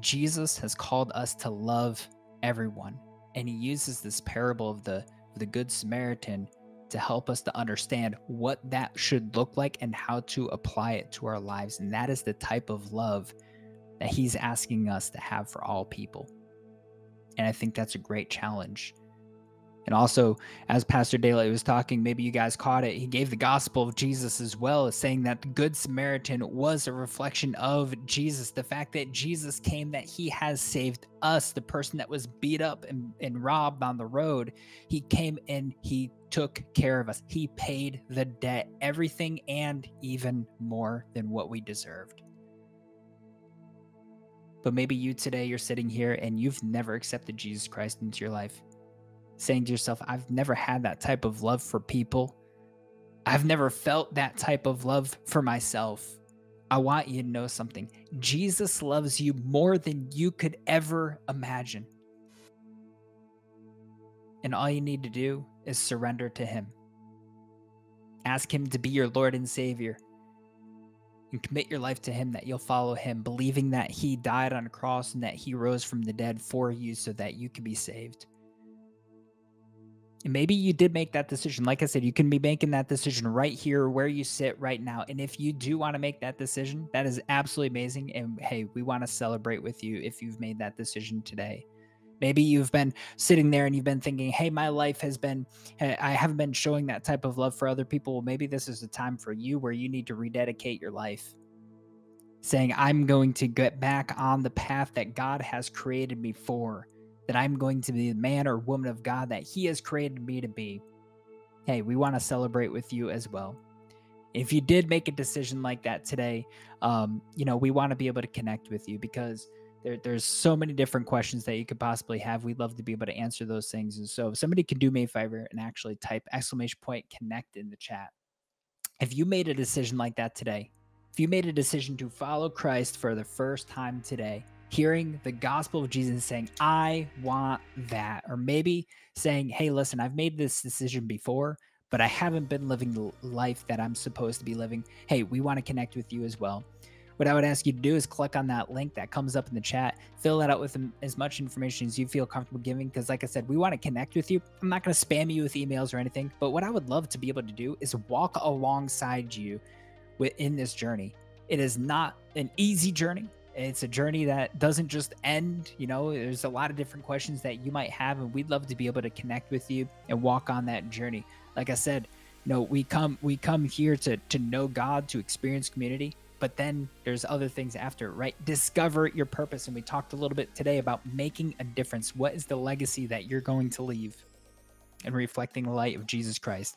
Jesus 0.00 0.56
has 0.58 0.74
called 0.74 1.12
us 1.14 1.34
to 1.34 1.50
love 1.50 2.08
everyone, 2.42 2.98
and 3.34 3.48
he 3.48 3.54
uses 3.54 4.00
this 4.00 4.20
parable 4.20 4.70
of 4.70 4.84
the 4.84 5.04
of 5.32 5.38
the 5.38 5.46
good 5.46 5.70
Samaritan 5.70 6.46
to 6.92 6.98
help 6.98 7.28
us 7.28 7.42
to 7.42 7.56
understand 7.56 8.16
what 8.26 8.60
that 8.70 8.92
should 8.94 9.34
look 9.34 9.56
like 9.56 9.78
and 9.80 9.94
how 9.94 10.20
to 10.20 10.46
apply 10.46 10.92
it 10.92 11.10
to 11.12 11.26
our 11.26 11.40
lives. 11.40 11.80
And 11.80 11.92
that 11.92 12.10
is 12.10 12.22
the 12.22 12.34
type 12.34 12.70
of 12.70 12.92
love 12.92 13.34
that 13.98 14.08
He's 14.08 14.36
asking 14.36 14.88
us 14.88 15.10
to 15.10 15.20
have 15.20 15.50
for 15.50 15.64
all 15.64 15.84
people. 15.84 16.30
And 17.38 17.46
I 17.46 17.52
think 17.52 17.74
that's 17.74 17.94
a 17.94 17.98
great 17.98 18.30
challenge. 18.30 18.94
And 19.86 19.94
also, 19.94 20.36
as 20.68 20.84
Pastor 20.84 21.18
Daelyte 21.18 21.50
was 21.50 21.62
talking, 21.62 22.02
maybe 22.02 22.22
you 22.22 22.30
guys 22.30 22.56
caught 22.56 22.84
it. 22.84 22.94
He 22.94 23.06
gave 23.06 23.30
the 23.30 23.36
gospel 23.36 23.82
of 23.82 23.96
Jesus 23.96 24.40
as 24.40 24.56
well, 24.56 24.90
saying 24.92 25.24
that 25.24 25.42
the 25.42 25.48
Good 25.48 25.76
Samaritan 25.76 26.48
was 26.48 26.86
a 26.86 26.92
reflection 26.92 27.54
of 27.56 27.94
Jesus. 28.06 28.52
The 28.52 28.62
fact 28.62 28.92
that 28.92 29.10
Jesus 29.10 29.58
came, 29.58 29.90
that 29.90 30.04
he 30.04 30.28
has 30.28 30.60
saved 30.60 31.08
us, 31.20 31.52
the 31.52 31.62
person 31.62 31.98
that 31.98 32.08
was 32.08 32.26
beat 32.26 32.62
up 32.62 32.84
and, 32.88 33.12
and 33.20 33.42
robbed 33.42 33.82
on 33.82 33.96
the 33.96 34.06
road. 34.06 34.52
He 34.88 35.00
came 35.00 35.38
and 35.48 35.74
he 35.80 36.10
took 36.30 36.62
care 36.74 37.00
of 37.00 37.08
us. 37.08 37.22
He 37.28 37.48
paid 37.56 38.00
the 38.08 38.24
debt, 38.24 38.68
everything 38.80 39.40
and 39.48 39.86
even 40.00 40.46
more 40.60 41.06
than 41.14 41.28
what 41.28 41.50
we 41.50 41.60
deserved. 41.60 42.22
But 44.62 44.74
maybe 44.74 44.94
you 44.94 45.12
today, 45.12 45.44
you're 45.44 45.58
sitting 45.58 45.88
here 45.88 46.12
and 46.22 46.38
you've 46.38 46.62
never 46.62 46.94
accepted 46.94 47.36
Jesus 47.36 47.66
Christ 47.66 48.00
into 48.00 48.20
your 48.20 48.30
life, 48.30 48.62
saying 49.36 49.64
to 49.66 49.72
yourself, 49.72 50.00
I've 50.06 50.30
never 50.30 50.54
had 50.54 50.84
that 50.84 51.00
type 51.00 51.24
of 51.24 51.42
love 51.42 51.62
for 51.62 51.80
people. 51.80 52.36
I've 53.24 53.44
never 53.44 53.70
felt 53.70 54.14
that 54.14 54.36
type 54.36 54.66
of 54.66 54.84
love 54.84 55.16
for 55.26 55.42
myself. 55.42 56.06
I 56.70 56.78
want 56.78 57.08
you 57.08 57.22
to 57.22 57.28
know 57.28 57.46
something 57.48 57.90
Jesus 58.18 58.82
loves 58.82 59.20
you 59.20 59.34
more 59.34 59.76
than 59.76 60.08
you 60.10 60.30
could 60.30 60.56
ever 60.66 61.20
imagine. 61.28 61.86
And 64.42 64.54
all 64.54 64.70
you 64.70 64.80
need 64.80 65.02
to 65.02 65.10
do 65.10 65.44
is 65.66 65.78
surrender 65.78 66.28
to 66.30 66.46
Him. 66.46 66.66
Ask 68.24 68.52
Him 68.52 68.66
to 68.68 68.78
be 68.78 68.88
your 68.88 69.08
Lord 69.08 69.34
and 69.34 69.48
Savior. 69.48 69.98
And 71.30 71.42
commit 71.42 71.70
your 71.70 71.78
life 71.78 72.00
to 72.02 72.12
Him 72.12 72.32
that 72.32 72.46
you'll 72.46 72.58
follow 72.58 72.94
Him, 72.94 73.22
believing 73.22 73.70
that 73.70 73.90
He 73.90 74.16
died 74.16 74.52
on 74.52 74.66
a 74.66 74.70
cross 74.70 75.14
and 75.14 75.22
that 75.22 75.34
He 75.34 75.54
rose 75.54 75.84
from 75.84 76.02
the 76.02 76.12
dead 76.12 76.40
for 76.40 76.70
you 76.70 76.94
so 76.94 77.12
that 77.14 77.34
you 77.34 77.48
could 77.48 77.64
be 77.64 77.74
saved. 77.74 78.26
Maybe 80.24 80.54
you 80.54 80.72
did 80.72 80.94
make 80.94 81.12
that 81.12 81.28
decision. 81.28 81.64
Like 81.64 81.82
I 81.82 81.86
said, 81.86 82.04
you 82.04 82.12
can 82.12 82.30
be 82.30 82.38
making 82.38 82.70
that 82.70 82.88
decision 82.88 83.26
right 83.26 83.52
here 83.52 83.88
where 83.88 84.06
you 84.06 84.22
sit 84.22 84.58
right 84.60 84.80
now. 84.80 85.04
And 85.08 85.20
if 85.20 85.40
you 85.40 85.52
do 85.52 85.76
want 85.78 85.94
to 85.94 85.98
make 85.98 86.20
that 86.20 86.38
decision, 86.38 86.88
that 86.92 87.06
is 87.06 87.20
absolutely 87.28 87.68
amazing. 87.68 88.14
And 88.14 88.38
hey, 88.40 88.66
we 88.74 88.82
want 88.82 89.02
to 89.02 89.06
celebrate 89.06 89.62
with 89.62 89.82
you 89.82 90.00
if 90.00 90.22
you've 90.22 90.38
made 90.38 90.58
that 90.60 90.76
decision 90.76 91.22
today. 91.22 91.66
Maybe 92.20 92.40
you've 92.40 92.70
been 92.70 92.94
sitting 93.16 93.50
there 93.50 93.66
and 93.66 93.74
you've 93.74 93.84
been 93.84 94.00
thinking, 94.00 94.30
hey, 94.30 94.48
my 94.48 94.68
life 94.68 95.00
has 95.00 95.18
been, 95.18 95.44
eh, 95.80 95.96
I 96.00 96.12
haven't 96.12 96.36
been 96.36 96.52
showing 96.52 96.86
that 96.86 97.02
type 97.02 97.24
of 97.24 97.36
love 97.36 97.52
for 97.52 97.66
other 97.66 97.84
people. 97.84 98.12
Well, 98.12 98.22
maybe 98.22 98.46
this 98.46 98.68
is 98.68 98.84
a 98.84 98.88
time 98.88 99.18
for 99.18 99.32
you 99.32 99.58
where 99.58 99.72
you 99.72 99.88
need 99.88 100.06
to 100.06 100.14
rededicate 100.14 100.80
your 100.80 100.92
life. 100.92 101.34
Saying, 102.42 102.74
I'm 102.76 103.06
going 103.06 103.32
to 103.34 103.48
get 103.48 103.80
back 103.80 104.14
on 104.16 104.42
the 104.42 104.50
path 104.50 104.92
that 104.94 105.16
God 105.16 105.42
has 105.42 105.68
created 105.68 106.20
me 106.20 106.32
for, 106.32 106.86
that 107.32 107.38
I'm 107.38 107.56
going 107.56 107.80
to 107.80 107.92
be 107.92 108.12
the 108.12 108.18
man 108.18 108.46
or 108.46 108.58
woman 108.58 108.90
of 108.90 109.02
God 109.02 109.30
that 109.30 109.42
He 109.42 109.64
has 109.64 109.80
created 109.80 110.24
me 110.24 110.42
to 110.42 110.48
be. 110.48 110.82
Hey, 111.64 111.80
we 111.80 111.96
want 111.96 112.14
to 112.14 112.20
celebrate 112.20 112.68
with 112.68 112.92
you 112.92 113.08
as 113.08 113.26
well. 113.26 113.56
If 114.34 114.52
you 114.52 114.60
did 114.60 114.90
make 114.90 115.08
a 115.08 115.12
decision 115.12 115.62
like 115.62 115.82
that 115.84 116.04
today, 116.04 116.44
um, 116.82 117.22
you 117.34 117.46
know, 117.46 117.56
we 117.56 117.70
want 117.70 117.88
to 117.88 117.96
be 117.96 118.06
able 118.06 118.20
to 118.20 118.28
connect 118.28 118.68
with 118.68 118.86
you 118.86 118.98
because 118.98 119.48
there, 119.82 119.96
there's 119.96 120.24
so 120.24 120.54
many 120.54 120.74
different 120.74 121.06
questions 121.06 121.44
that 121.44 121.56
you 121.56 121.64
could 121.64 121.80
possibly 121.80 122.18
have. 122.18 122.44
We'd 122.44 122.58
love 122.58 122.76
to 122.76 122.82
be 122.82 122.92
able 122.92 123.06
to 123.06 123.16
answer 123.16 123.46
those 123.46 123.70
things. 123.70 123.96
And 123.96 124.06
so 124.06 124.28
if 124.28 124.36
somebody 124.36 124.62
can 124.62 124.78
do 124.78 124.90
me 124.90 125.04
a 125.04 125.08
favor 125.08 125.46
and 125.50 125.58
actually 125.58 125.96
type 125.96 126.24
exclamation 126.34 126.78
point 126.82 127.06
connect 127.08 127.56
in 127.56 127.70
the 127.70 127.76
chat. 127.76 128.10
If 129.00 129.16
you 129.16 129.24
made 129.24 129.48
a 129.48 129.54
decision 129.54 129.96
like 129.96 130.16
that 130.16 130.34
today, 130.34 130.70
if 131.10 131.18
you 131.18 131.28
made 131.28 131.46
a 131.46 131.52
decision 131.52 131.96
to 131.96 132.10
follow 132.10 132.50
Christ 132.50 132.98
for 132.98 133.14
the 133.14 133.24
first 133.24 133.68
time 133.68 134.02
today, 134.04 134.44
hearing 134.72 135.20
the 135.22 135.32
gospel 135.32 135.84
of 135.84 135.90
Jesus 135.90 136.24
saying, 136.24 136.48
I 136.58 137.06
want 137.22 137.60
that, 137.88 138.24
or 138.26 138.38
maybe 138.38 138.88
saying, 139.14 139.50
Hey, 139.50 139.70
listen, 139.70 140.00
I've 140.00 140.16
made 140.16 140.38
this 140.38 140.62
decision 140.62 141.06
before, 141.06 141.58
but 141.90 142.00
I 142.00 142.06
haven't 142.06 142.48
been 142.48 142.68
living 142.68 142.92
the 142.92 143.12
life 143.26 143.66
that 143.68 143.78
I'm 143.78 143.94
supposed 143.94 144.38
to 144.38 144.46
be 144.46 144.54
living. 144.54 144.82
Hey, 145.06 145.24
we 145.24 145.40
want 145.42 145.58
to 145.58 145.62
connect 145.62 145.94
with 145.94 146.10
you 146.10 146.24
as 146.24 146.40
well. 146.40 146.64
What 147.18 147.28
I 147.28 147.34
would 147.34 147.44
ask 147.44 147.66
you 147.66 147.72
to 147.72 147.78
do 147.78 147.94
is 147.94 148.06
click 148.06 148.34
on 148.34 148.46
that 148.46 148.72
link 148.72 148.94
that 148.94 149.10
comes 149.10 149.36
up 149.36 149.46
in 149.48 149.54
the 149.54 149.60
chat, 149.60 149.98
fill 150.16 150.38
that 150.38 150.48
out 150.48 150.58
with 150.58 150.74
as 151.02 151.18
much 151.18 151.38
information 151.38 151.86
as 151.86 151.98
you 151.98 152.08
feel 152.08 152.24
comfortable 152.24 152.60
giving. 152.60 152.88
Because, 152.88 153.10
like 153.10 153.22
I 153.22 153.26
said, 153.26 153.46
we 153.46 153.58
want 153.58 153.74
to 153.74 153.78
connect 153.78 154.14
with 154.14 154.30
you. 154.30 154.40
I'm 154.62 154.70
not 154.70 154.82
going 154.82 154.94
to 154.94 155.06
spam 155.06 155.32
you 155.32 155.42
with 155.42 155.52
emails 155.52 155.92
or 155.92 155.98
anything, 155.98 156.32
but 156.40 156.50
what 156.50 156.64
I 156.64 156.70
would 156.70 156.88
love 156.88 157.10
to 157.10 157.18
be 157.18 157.28
able 157.28 157.42
to 157.42 157.52
do 157.52 157.76
is 157.80 157.94
walk 158.08 158.38
alongside 158.40 159.36
you 159.36 159.60
in 160.38 160.56
this 160.56 160.72
journey. 160.72 161.14
It 161.48 161.60
is 161.60 161.76
not 161.76 162.16
an 162.34 162.50
easy 162.56 162.90
journey. 162.90 163.28
It's 163.54 163.82
a 163.82 163.88
journey 163.88 164.24
that 164.26 164.58
doesn't 164.58 164.88
just 164.88 165.14
end. 165.24 165.72
You 165.78 165.86
know, 165.86 166.12
there's 166.12 166.44
a 166.44 166.48
lot 166.48 166.70
of 166.70 166.76
different 166.76 167.04
questions 167.04 167.42
that 167.42 167.64
you 167.64 167.70
might 167.70 167.90
have, 167.90 168.18
and 168.18 168.32
we'd 168.32 168.50
love 168.50 168.66
to 168.68 168.76
be 168.76 168.86
able 168.86 169.02
to 169.02 169.10
connect 169.10 169.50
with 169.50 169.70
you 169.70 169.88
and 170.08 170.22
walk 170.22 170.48
on 170.50 170.66
that 170.66 170.90
journey. 170.90 171.24
Like 171.56 171.68
I 171.68 171.74
said, 171.74 172.08
you 172.44 172.52
know, 172.52 172.62
we 172.62 172.82
come 172.82 173.18
we 173.22 173.36
come 173.36 173.64
here 173.64 173.96
to 173.98 174.16
to 174.16 174.38
know 174.38 174.68
God, 174.68 175.08
to 175.08 175.18
experience 175.18 175.68
community, 175.68 176.16
but 176.40 176.56
then 176.56 176.88
there's 177.04 177.24
other 177.24 177.48
things 177.48 177.76
after, 177.76 178.10
right? 178.10 178.34
Discover 178.44 179.08
your 179.08 179.26
purpose, 179.26 179.66
and 179.66 179.74
we 179.74 179.82
talked 179.82 180.12
a 180.12 180.16
little 180.16 180.34
bit 180.34 180.54
today 180.54 180.78
about 180.78 181.00
making 181.14 181.54
a 181.60 181.64
difference. 181.64 182.16
What 182.16 182.34
is 182.34 182.46
the 182.46 182.56
legacy 182.56 183.06
that 183.06 183.26
you're 183.26 183.40
going 183.40 183.70
to 183.70 183.82
leave, 183.82 184.16
and 185.04 185.14
reflecting 185.14 185.64
the 185.64 185.70
light 185.70 185.96
of 185.96 186.06
Jesus 186.06 186.38
Christ. 186.38 186.76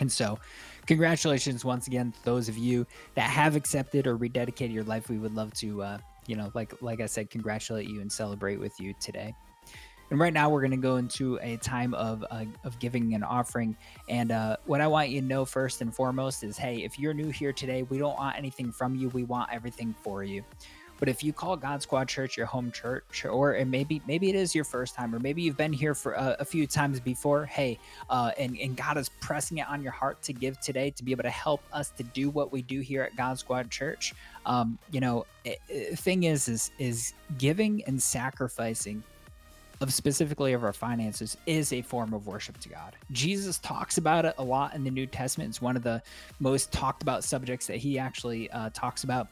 And 0.00 0.10
so, 0.10 0.38
congratulations 0.86 1.64
once 1.64 1.86
again 1.86 2.12
to 2.12 2.24
those 2.24 2.48
of 2.48 2.56
you 2.56 2.86
that 3.14 3.28
have 3.28 3.56
accepted 3.56 4.06
or 4.06 4.16
rededicated 4.16 4.72
your 4.72 4.84
life. 4.84 5.08
We 5.08 5.18
would 5.18 5.34
love 5.34 5.52
to, 5.54 5.82
uh, 5.82 5.98
you 6.26 6.36
know, 6.36 6.50
like 6.54 6.80
like 6.82 7.00
I 7.00 7.06
said, 7.06 7.30
congratulate 7.30 7.88
you 7.88 8.00
and 8.00 8.10
celebrate 8.10 8.58
with 8.58 8.78
you 8.80 8.94
today. 9.00 9.34
And 10.10 10.20
right 10.20 10.32
now, 10.32 10.48
we're 10.48 10.60
going 10.60 10.70
to 10.70 10.76
go 10.76 10.96
into 10.96 11.36
a 11.42 11.56
time 11.56 11.92
of 11.94 12.24
uh, 12.30 12.44
of 12.62 12.78
giving 12.78 13.14
an 13.14 13.24
offering. 13.24 13.76
And 14.08 14.30
uh, 14.30 14.56
what 14.64 14.80
I 14.80 14.86
want 14.86 15.10
you 15.10 15.20
to 15.20 15.26
know 15.26 15.44
first 15.44 15.80
and 15.80 15.94
foremost 15.94 16.44
is, 16.44 16.56
hey, 16.56 16.84
if 16.84 16.98
you're 16.98 17.14
new 17.14 17.30
here 17.30 17.52
today, 17.52 17.82
we 17.82 17.98
don't 17.98 18.16
want 18.16 18.36
anything 18.36 18.70
from 18.70 18.94
you. 18.94 19.08
We 19.08 19.24
want 19.24 19.52
everything 19.52 19.94
for 20.02 20.22
you. 20.22 20.44
But 20.98 21.08
if 21.08 21.22
you 21.22 21.32
call 21.32 21.56
God 21.56 21.82
Squad 21.82 22.08
Church 22.08 22.36
your 22.36 22.46
home 22.46 22.72
church, 22.72 23.24
or 23.24 23.62
maybe 23.64 24.00
maybe 24.06 24.28
it 24.28 24.34
is 24.34 24.54
your 24.54 24.64
first 24.64 24.94
time, 24.94 25.14
or 25.14 25.18
maybe 25.18 25.42
you've 25.42 25.56
been 25.56 25.72
here 25.72 25.94
for 25.94 26.12
a, 26.12 26.36
a 26.40 26.44
few 26.44 26.66
times 26.66 27.00
before, 27.00 27.44
hey, 27.46 27.78
uh, 28.08 28.30
and 28.38 28.56
and 28.58 28.76
God 28.76 28.96
is 28.96 29.08
pressing 29.20 29.58
it 29.58 29.68
on 29.68 29.82
your 29.82 29.92
heart 29.92 30.22
to 30.22 30.32
give 30.32 30.58
today 30.60 30.90
to 30.90 31.04
be 31.04 31.12
able 31.12 31.24
to 31.24 31.30
help 31.30 31.62
us 31.72 31.90
to 31.90 32.02
do 32.02 32.30
what 32.30 32.52
we 32.52 32.62
do 32.62 32.80
here 32.80 33.02
at 33.02 33.16
God 33.16 33.38
Squad 33.38 33.70
Church. 33.70 34.14
Um, 34.46 34.78
you 34.90 35.00
know, 35.00 35.26
it, 35.44 35.58
it, 35.68 35.98
thing 35.98 36.24
is, 36.24 36.48
is 36.48 36.70
is 36.78 37.12
giving 37.38 37.84
and 37.84 38.02
sacrificing 38.02 39.02
of 39.80 39.92
specifically 39.92 40.52
of 40.52 40.64
our 40.64 40.72
finances 40.72 41.36
is 41.46 41.72
a 41.72 41.82
form 41.82 42.14
of 42.14 42.26
worship 42.26 42.58
to 42.60 42.68
God. 42.68 42.96
Jesus 43.12 43.58
talks 43.58 43.98
about 43.98 44.24
it 44.24 44.34
a 44.38 44.44
lot 44.44 44.74
in 44.74 44.84
the 44.84 44.90
New 44.90 45.06
Testament. 45.06 45.50
It's 45.50 45.60
one 45.60 45.76
of 45.76 45.82
the 45.82 46.02
most 46.40 46.72
talked 46.72 47.02
about 47.02 47.24
subjects 47.24 47.66
that 47.66 47.76
he 47.76 47.98
actually 47.98 48.50
uh, 48.50 48.70
talks 48.72 49.04
about 49.04 49.28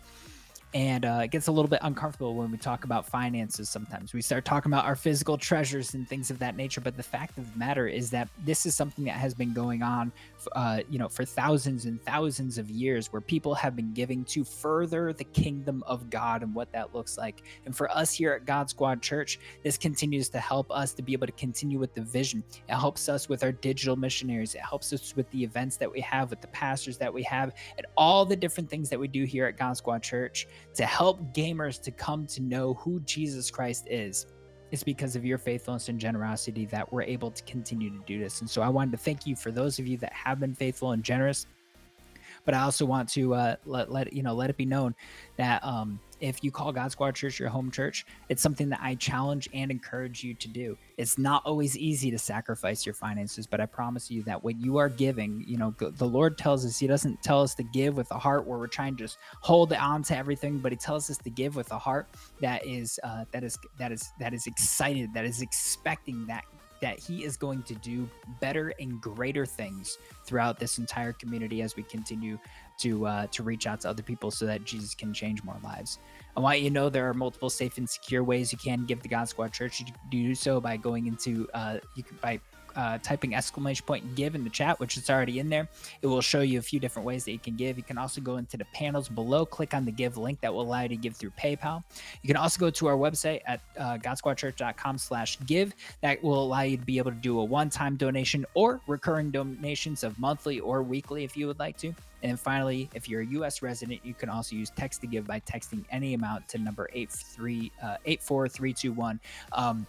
and 0.74 1.04
uh, 1.04 1.20
it 1.22 1.30
gets 1.30 1.46
a 1.46 1.52
little 1.52 1.68
bit 1.68 1.78
uncomfortable 1.82 2.34
when 2.34 2.50
we 2.50 2.58
talk 2.58 2.84
about 2.84 3.06
finances 3.06 3.68
sometimes. 3.68 4.12
We 4.12 4.20
start 4.20 4.44
talking 4.44 4.70
about 4.70 4.84
our 4.84 4.96
physical 4.96 5.38
treasures 5.38 5.94
and 5.94 6.06
things 6.08 6.30
of 6.30 6.38
that 6.40 6.56
nature 6.56 6.80
but 6.80 6.96
the 6.96 7.02
fact 7.02 7.38
of 7.38 7.50
the 7.52 7.58
matter 7.58 7.86
is 7.86 8.10
that 8.10 8.28
this 8.44 8.66
is 8.66 8.74
something 8.74 9.04
that 9.04 9.14
has 9.14 9.34
been 9.34 9.52
going 9.52 9.82
on 9.82 10.12
uh, 10.52 10.80
you 10.88 10.98
know 10.98 11.08
for 11.08 11.24
thousands 11.24 11.84
and 11.84 12.02
thousands 12.02 12.58
of 12.58 12.70
years 12.70 13.12
where 13.12 13.20
people 13.20 13.54
have 13.54 13.76
been 13.76 13.92
giving 13.92 14.24
to 14.24 14.44
further 14.44 15.12
the 15.12 15.24
kingdom 15.24 15.82
of 15.86 16.10
god 16.10 16.42
and 16.42 16.54
what 16.54 16.70
that 16.72 16.94
looks 16.94 17.18
like. 17.18 17.42
And 17.66 17.76
for 17.76 17.90
us 17.90 18.12
here 18.12 18.32
at 18.32 18.46
god 18.46 18.70
squad 18.70 19.02
church 19.02 19.38
this 19.62 19.76
continues 19.76 20.28
to 20.30 20.38
help 20.38 20.70
us 20.70 20.92
to 20.94 21.02
be 21.02 21.12
able 21.12 21.26
to 21.26 21.32
continue 21.32 21.78
with 21.78 21.94
the 21.94 22.02
vision. 22.02 22.42
It 22.68 22.74
helps 22.74 23.08
us 23.08 23.28
with 23.28 23.42
our 23.42 23.52
digital 23.52 23.96
missionaries. 23.96 24.54
It 24.54 24.60
helps 24.60 24.92
us 24.92 25.14
with 25.16 25.30
the 25.30 25.42
events 25.42 25.76
that 25.76 25.90
we 25.90 26.00
have 26.00 26.30
with 26.30 26.40
the 26.40 26.48
pastors 26.48 26.98
that 26.98 27.12
we 27.12 27.22
have 27.24 27.54
and 27.76 27.86
all 27.96 28.24
the 28.24 28.36
different 28.36 28.68
things 28.70 28.88
that 28.90 28.98
we 28.98 29.08
do 29.08 29.24
here 29.24 29.46
at 29.46 29.56
god 29.56 29.76
squad 29.76 30.02
church 30.02 30.46
to 30.74 30.84
help 30.84 31.20
gamers 31.34 31.80
to 31.82 31.90
come 31.90 32.26
to 32.26 32.42
know 32.42 32.74
who 32.74 33.00
Jesus 33.00 33.50
Christ 33.50 33.86
is. 33.88 34.26
It's 34.74 34.82
because 34.82 35.14
of 35.14 35.24
your 35.24 35.38
faithfulness 35.38 35.88
and 35.88 36.00
generosity 36.00 36.64
that 36.66 36.92
we're 36.92 37.02
able 37.02 37.30
to 37.30 37.44
continue 37.44 37.90
to 37.90 37.98
do 38.06 38.18
this. 38.18 38.40
And 38.40 38.50
so 38.50 38.60
I 38.60 38.68
wanted 38.68 38.90
to 38.90 38.96
thank 38.96 39.24
you 39.24 39.36
for 39.36 39.52
those 39.52 39.78
of 39.78 39.86
you 39.86 39.96
that 39.98 40.12
have 40.12 40.40
been 40.40 40.52
faithful 40.52 40.90
and 40.90 41.04
generous 41.04 41.46
but 42.44 42.54
I 42.54 42.62
also 42.62 42.84
want 42.84 43.08
to 43.10 43.34
uh, 43.34 43.56
let 43.64 43.90
let 43.90 44.12
you 44.12 44.22
know 44.22 44.34
let 44.34 44.50
it 44.50 44.56
be 44.56 44.66
known 44.66 44.94
that 45.36 45.64
um, 45.64 45.98
if 46.24 46.42
you 46.42 46.50
call 46.50 46.72
God 46.72 46.90
Squad 46.90 47.14
Church 47.14 47.38
your 47.38 47.50
home 47.50 47.70
church, 47.70 48.06
it's 48.30 48.40
something 48.40 48.70
that 48.70 48.80
I 48.82 48.94
challenge 48.94 49.46
and 49.52 49.70
encourage 49.70 50.24
you 50.24 50.32
to 50.32 50.48
do. 50.48 50.78
It's 50.96 51.18
not 51.18 51.42
always 51.44 51.76
easy 51.76 52.10
to 52.10 52.18
sacrifice 52.18 52.86
your 52.86 52.94
finances, 52.94 53.46
but 53.46 53.60
I 53.60 53.66
promise 53.66 54.10
you 54.10 54.22
that 54.22 54.42
when 54.42 54.58
you 54.58 54.78
are 54.78 54.88
giving, 54.88 55.44
you 55.46 55.58
know, 55.58 55.74
the 55.78 56.06
Lord 56.06 56.38
tells 56.38 56.64
us 56.64 56.78
He 56.78 56.86
doesn't 56.86 57.22
tell 57.22 57.42
us 57.42 57.54
to 57.56 57.62
give 57.62 57.96
with 57.98 58.10
a 58.10 58.18
heart 58.18 58.46
where 58.46 58.58
we're 58.58 58.68
trying 58.68 58.96
to 58.96 59.04
just 59.04 59.18
hold 59.40 59.74
on 59.74 60.02
to 60.04 60.16
everything, 60.16 60.58
but 60.58 60.72
He 60.72 60.76
tells 60.76 61.10
us 61.10 61.18
to 61.18 61.30
give 61.30 61.56
with 61.56 61.70
a 61.72 61.78
heart 61.78 62.08
that 62.40 62.66
is 62.66 62.98
uh, 63.04 63.26
that 63.32 63.44
is 63.44 63.58
that 63.78 63.92
is 63.92 64.10
that 64.18 64.32
is 64.32 64.46
excited, 64.46 65.12
that 65.12 65.26
is 65.26 65.42
expecting 65.42 66.26
that 66.28 66.44
that 66.84 66.98
he 66.98 67.24
is 67.24 67.38
going 67.38 67.62
to 67.62 67.74
do 67.76 68.06
better 68.40 68.74
and 68.78 69.00
greater 69.00 69.46
things 69.46 69.96
throughout 70.26 70.58
this 70.58 70.76
entire 70.76 71.14
community 71.14 71.62
as 71.62 71.76
we 71.76 71.82
continue 71.82 72.38
to 72.76 73.06
uh, 73.06 73.26
to 73.28 73.42
reach 73.42 73.66
out 73.66 73.80
to 73.80 73.88
other 73.88 74.02
people 74.02 74.30
so 74.30 74.44
that 74.44 74.64
Jesus 74.64 74.94
can 74.94 75.14
change 75.14 75.42
more 75.44 75.56
lives. 75.64 75.98
I 76.36 76.40
want 76.40 76.60
you 76.60 76.68
to 76.68 76.74
know 76.74 76.90
there 76.90 77.08
are 77.08 77.14
multiple 77.14 77.48
safe 77.48 77.78
and 77.78 77.88
secure 77.88 78.22
ways 78.22 78.52
you 78.52 78.58
can 78.58 78.84
give 78.84 79.00
the 79.00 79.08
God 79.08 79.26
Squad 79.30 79.50
Church. 79.54 79.80
You 79.80 79.86
do 80.10 80.34
so 80.34 80.60
by 80.60 80.76
going 80.76 81.06
into 81.06 81.48
uh, 81.54 81.78
you 81.96 82.02
can 82.02 82.18
by 82.20 82.38
uh, 82.76 82.98
typing 83.02 83.34
exclamation 83.34 83.84
point 83.86 84.14
give 84.14 84.34
in 84.34 84.44
the 84.44 84.50
chat, 84.50 84.78
which 84.80 84.96
is 84.96 85.10
already 85.10 85.38
in 85.38 85.48
there. 85.48 85.68
It 86.02 86.06
will 86.06 86.20
show 86.20 86.40
you 86.40 86.58
a 86.58 86.62
few 86.62 86.80
different 86.80 87.06
ways 87.06 87.24
that 87.24 87.32
you 87.32 87.38
can 87.38 87.56
give. 87.56 87.76
You 87.76 87.82
can 87.82 87.98
also 87.98 88.20
go 88.20 88.36
into 88.36 88.56
the 88.56 88.64
panels 88.66 89.08
below, 89.08 89.46
click 89.46 89.74
on 89.74 89.84
the 89.84 89.92
give 89.92 90.16
link 90.16 90.40
that 90.40 90.52
will 90.52 90.62
allow 90.62 90.82
you 90.82 90.88
to 90.88 90.96
give 90.96 91.16
through 91.16 91.30
PayPal. 91.30 91.82
You 92.22 92.28
can 92.28 92.36
also 92.36 92.58
go 92.58 92.70
to 92.70 92.86
our 92.86 92.96
website 92.96 93.40
at 93.46 93.60
uh, 93.78 93.98
godsquadchurch.com 93.98 94.98
slash 94.98 95.38
give. 95.46 95.74
That 96.02 96.22
will 96.22 96.42
allow 96.42 96.62
you 96.62 96.76
to 96.76 96.84
be 96.84 96.98
able 96.98 97.10
to 97.10 97.16
do 97.16 97.40
a 97.40 97.44
one-time 97.44 97.96
donation 97.96 98.44
or 98.54 98.80
recurring 98.86 99.30
donations 99.30 100.04
of 100.04 100.18
monthly 100.18 100.60
or 100.60 100.82
weekly 100.82 101.24
if 101.24 101.36
you 101.36 101.46
would 101.46 101.58
like 101.58 101.76
to. 101.78 101.94
And 102.24 102.40
finally, 102.40 102.88
if 102.94 103.06
you're 103.06 103.20
a 103.20 103.26
U.S. 103.26 103.60
resident, 103.60 104.00
you 104.02 104.14
can 104.14 104.30
also 104.30 104.56
use 104.56 104.70
text 104.70 105.02
to 105.02 105.06
give 105.06 105.26
by 105.26 105.40
texting 105.40 105.84
any 105.90 106.14
amount 106.14 106.48
to 106.48 106.58
number 106.58 106.88
83, 106.94 107.70
uh, 107.82 107.96
84321. 108.06 109.20
Um, 109.52 109.86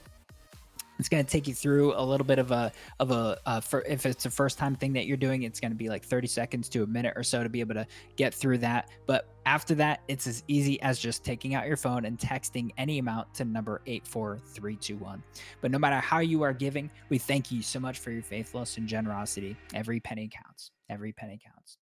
it's 1.00 1.10
going 1.10 1.24
to 1.24 1.30
take 1.30 1.48
you 1.48 1.54
through 1.54 1.94
a 1.96 2.02
little 2.02 2.26
bit 2.26 2.40
of 2.40 2.52
a 2.52 2.72
of 3.00 3.12
a 3.12 3.40
uh, 3.46 3.60
for 3.60 3.82
if 3.82 4.06
it's 4.06 4.26
a 4.26 4.30
first 4.30 4.58
time 4.58 4.76
thing 4.76 4.94
that 4.94 5.06
you're 5.06 5.18
doing 5.18 5.44
it's 5.44 5.60
going 5.60 5.72
to 5.72 5.78
be 5.78 5.90
like 5.90 6.04
30 6.04 6.28
seconds 6.28 6.70
to 6.70 6.84
a 6.84 6.88
minute 6.88 7.14
or 7.16 7.24
so 7.24 7.44
to 7.44 7.50
be 7.50 7.60
able 7.60 7.76
to 7.76 7.86
get 8.16 8.34
through 8.34 8.58
that. 8.60 8.90
But 9.06 9.28
after 9.46 9.76
that 9.76 10.02
it's 10.08 10.28
as 10.28 10.44
easy 10.48 10.82
as 10.82 11.00
just 11.00 11.24
taking 11.24 11.54
out 11.54 11.68
your 11.68 11.78
phone 11.78 12.06
and 12.06 12.18
texting 12.18 12.72
any 12.78 13.00
amount 13.00 13.34
to 13.36 13.46
number 13.46 13.82
84321 13.86 15.22
but 15.62 15.70
no 15.70 15.78
matter 15.78 15.98
how 15.98 16.20
you 16.20 16.42
are 16.42 16.54
giving 16.54 16.90
we 17.10 17.18
thank 17.18 17.52
you 17.52 17.62
so 17.62 17.80
much 17.80 18.00
for 18.00 18.12
your 18.12 18.24
faithfulness 18.24 18.78
and 18.78 18.88
generosity. 18.88 19.56
Every 19.74 20.00
penny 20.00 20.30
counts. 20.32 20.72
Every 20.90 21.12
penny 21.12 21.40
counts 21.44 21.78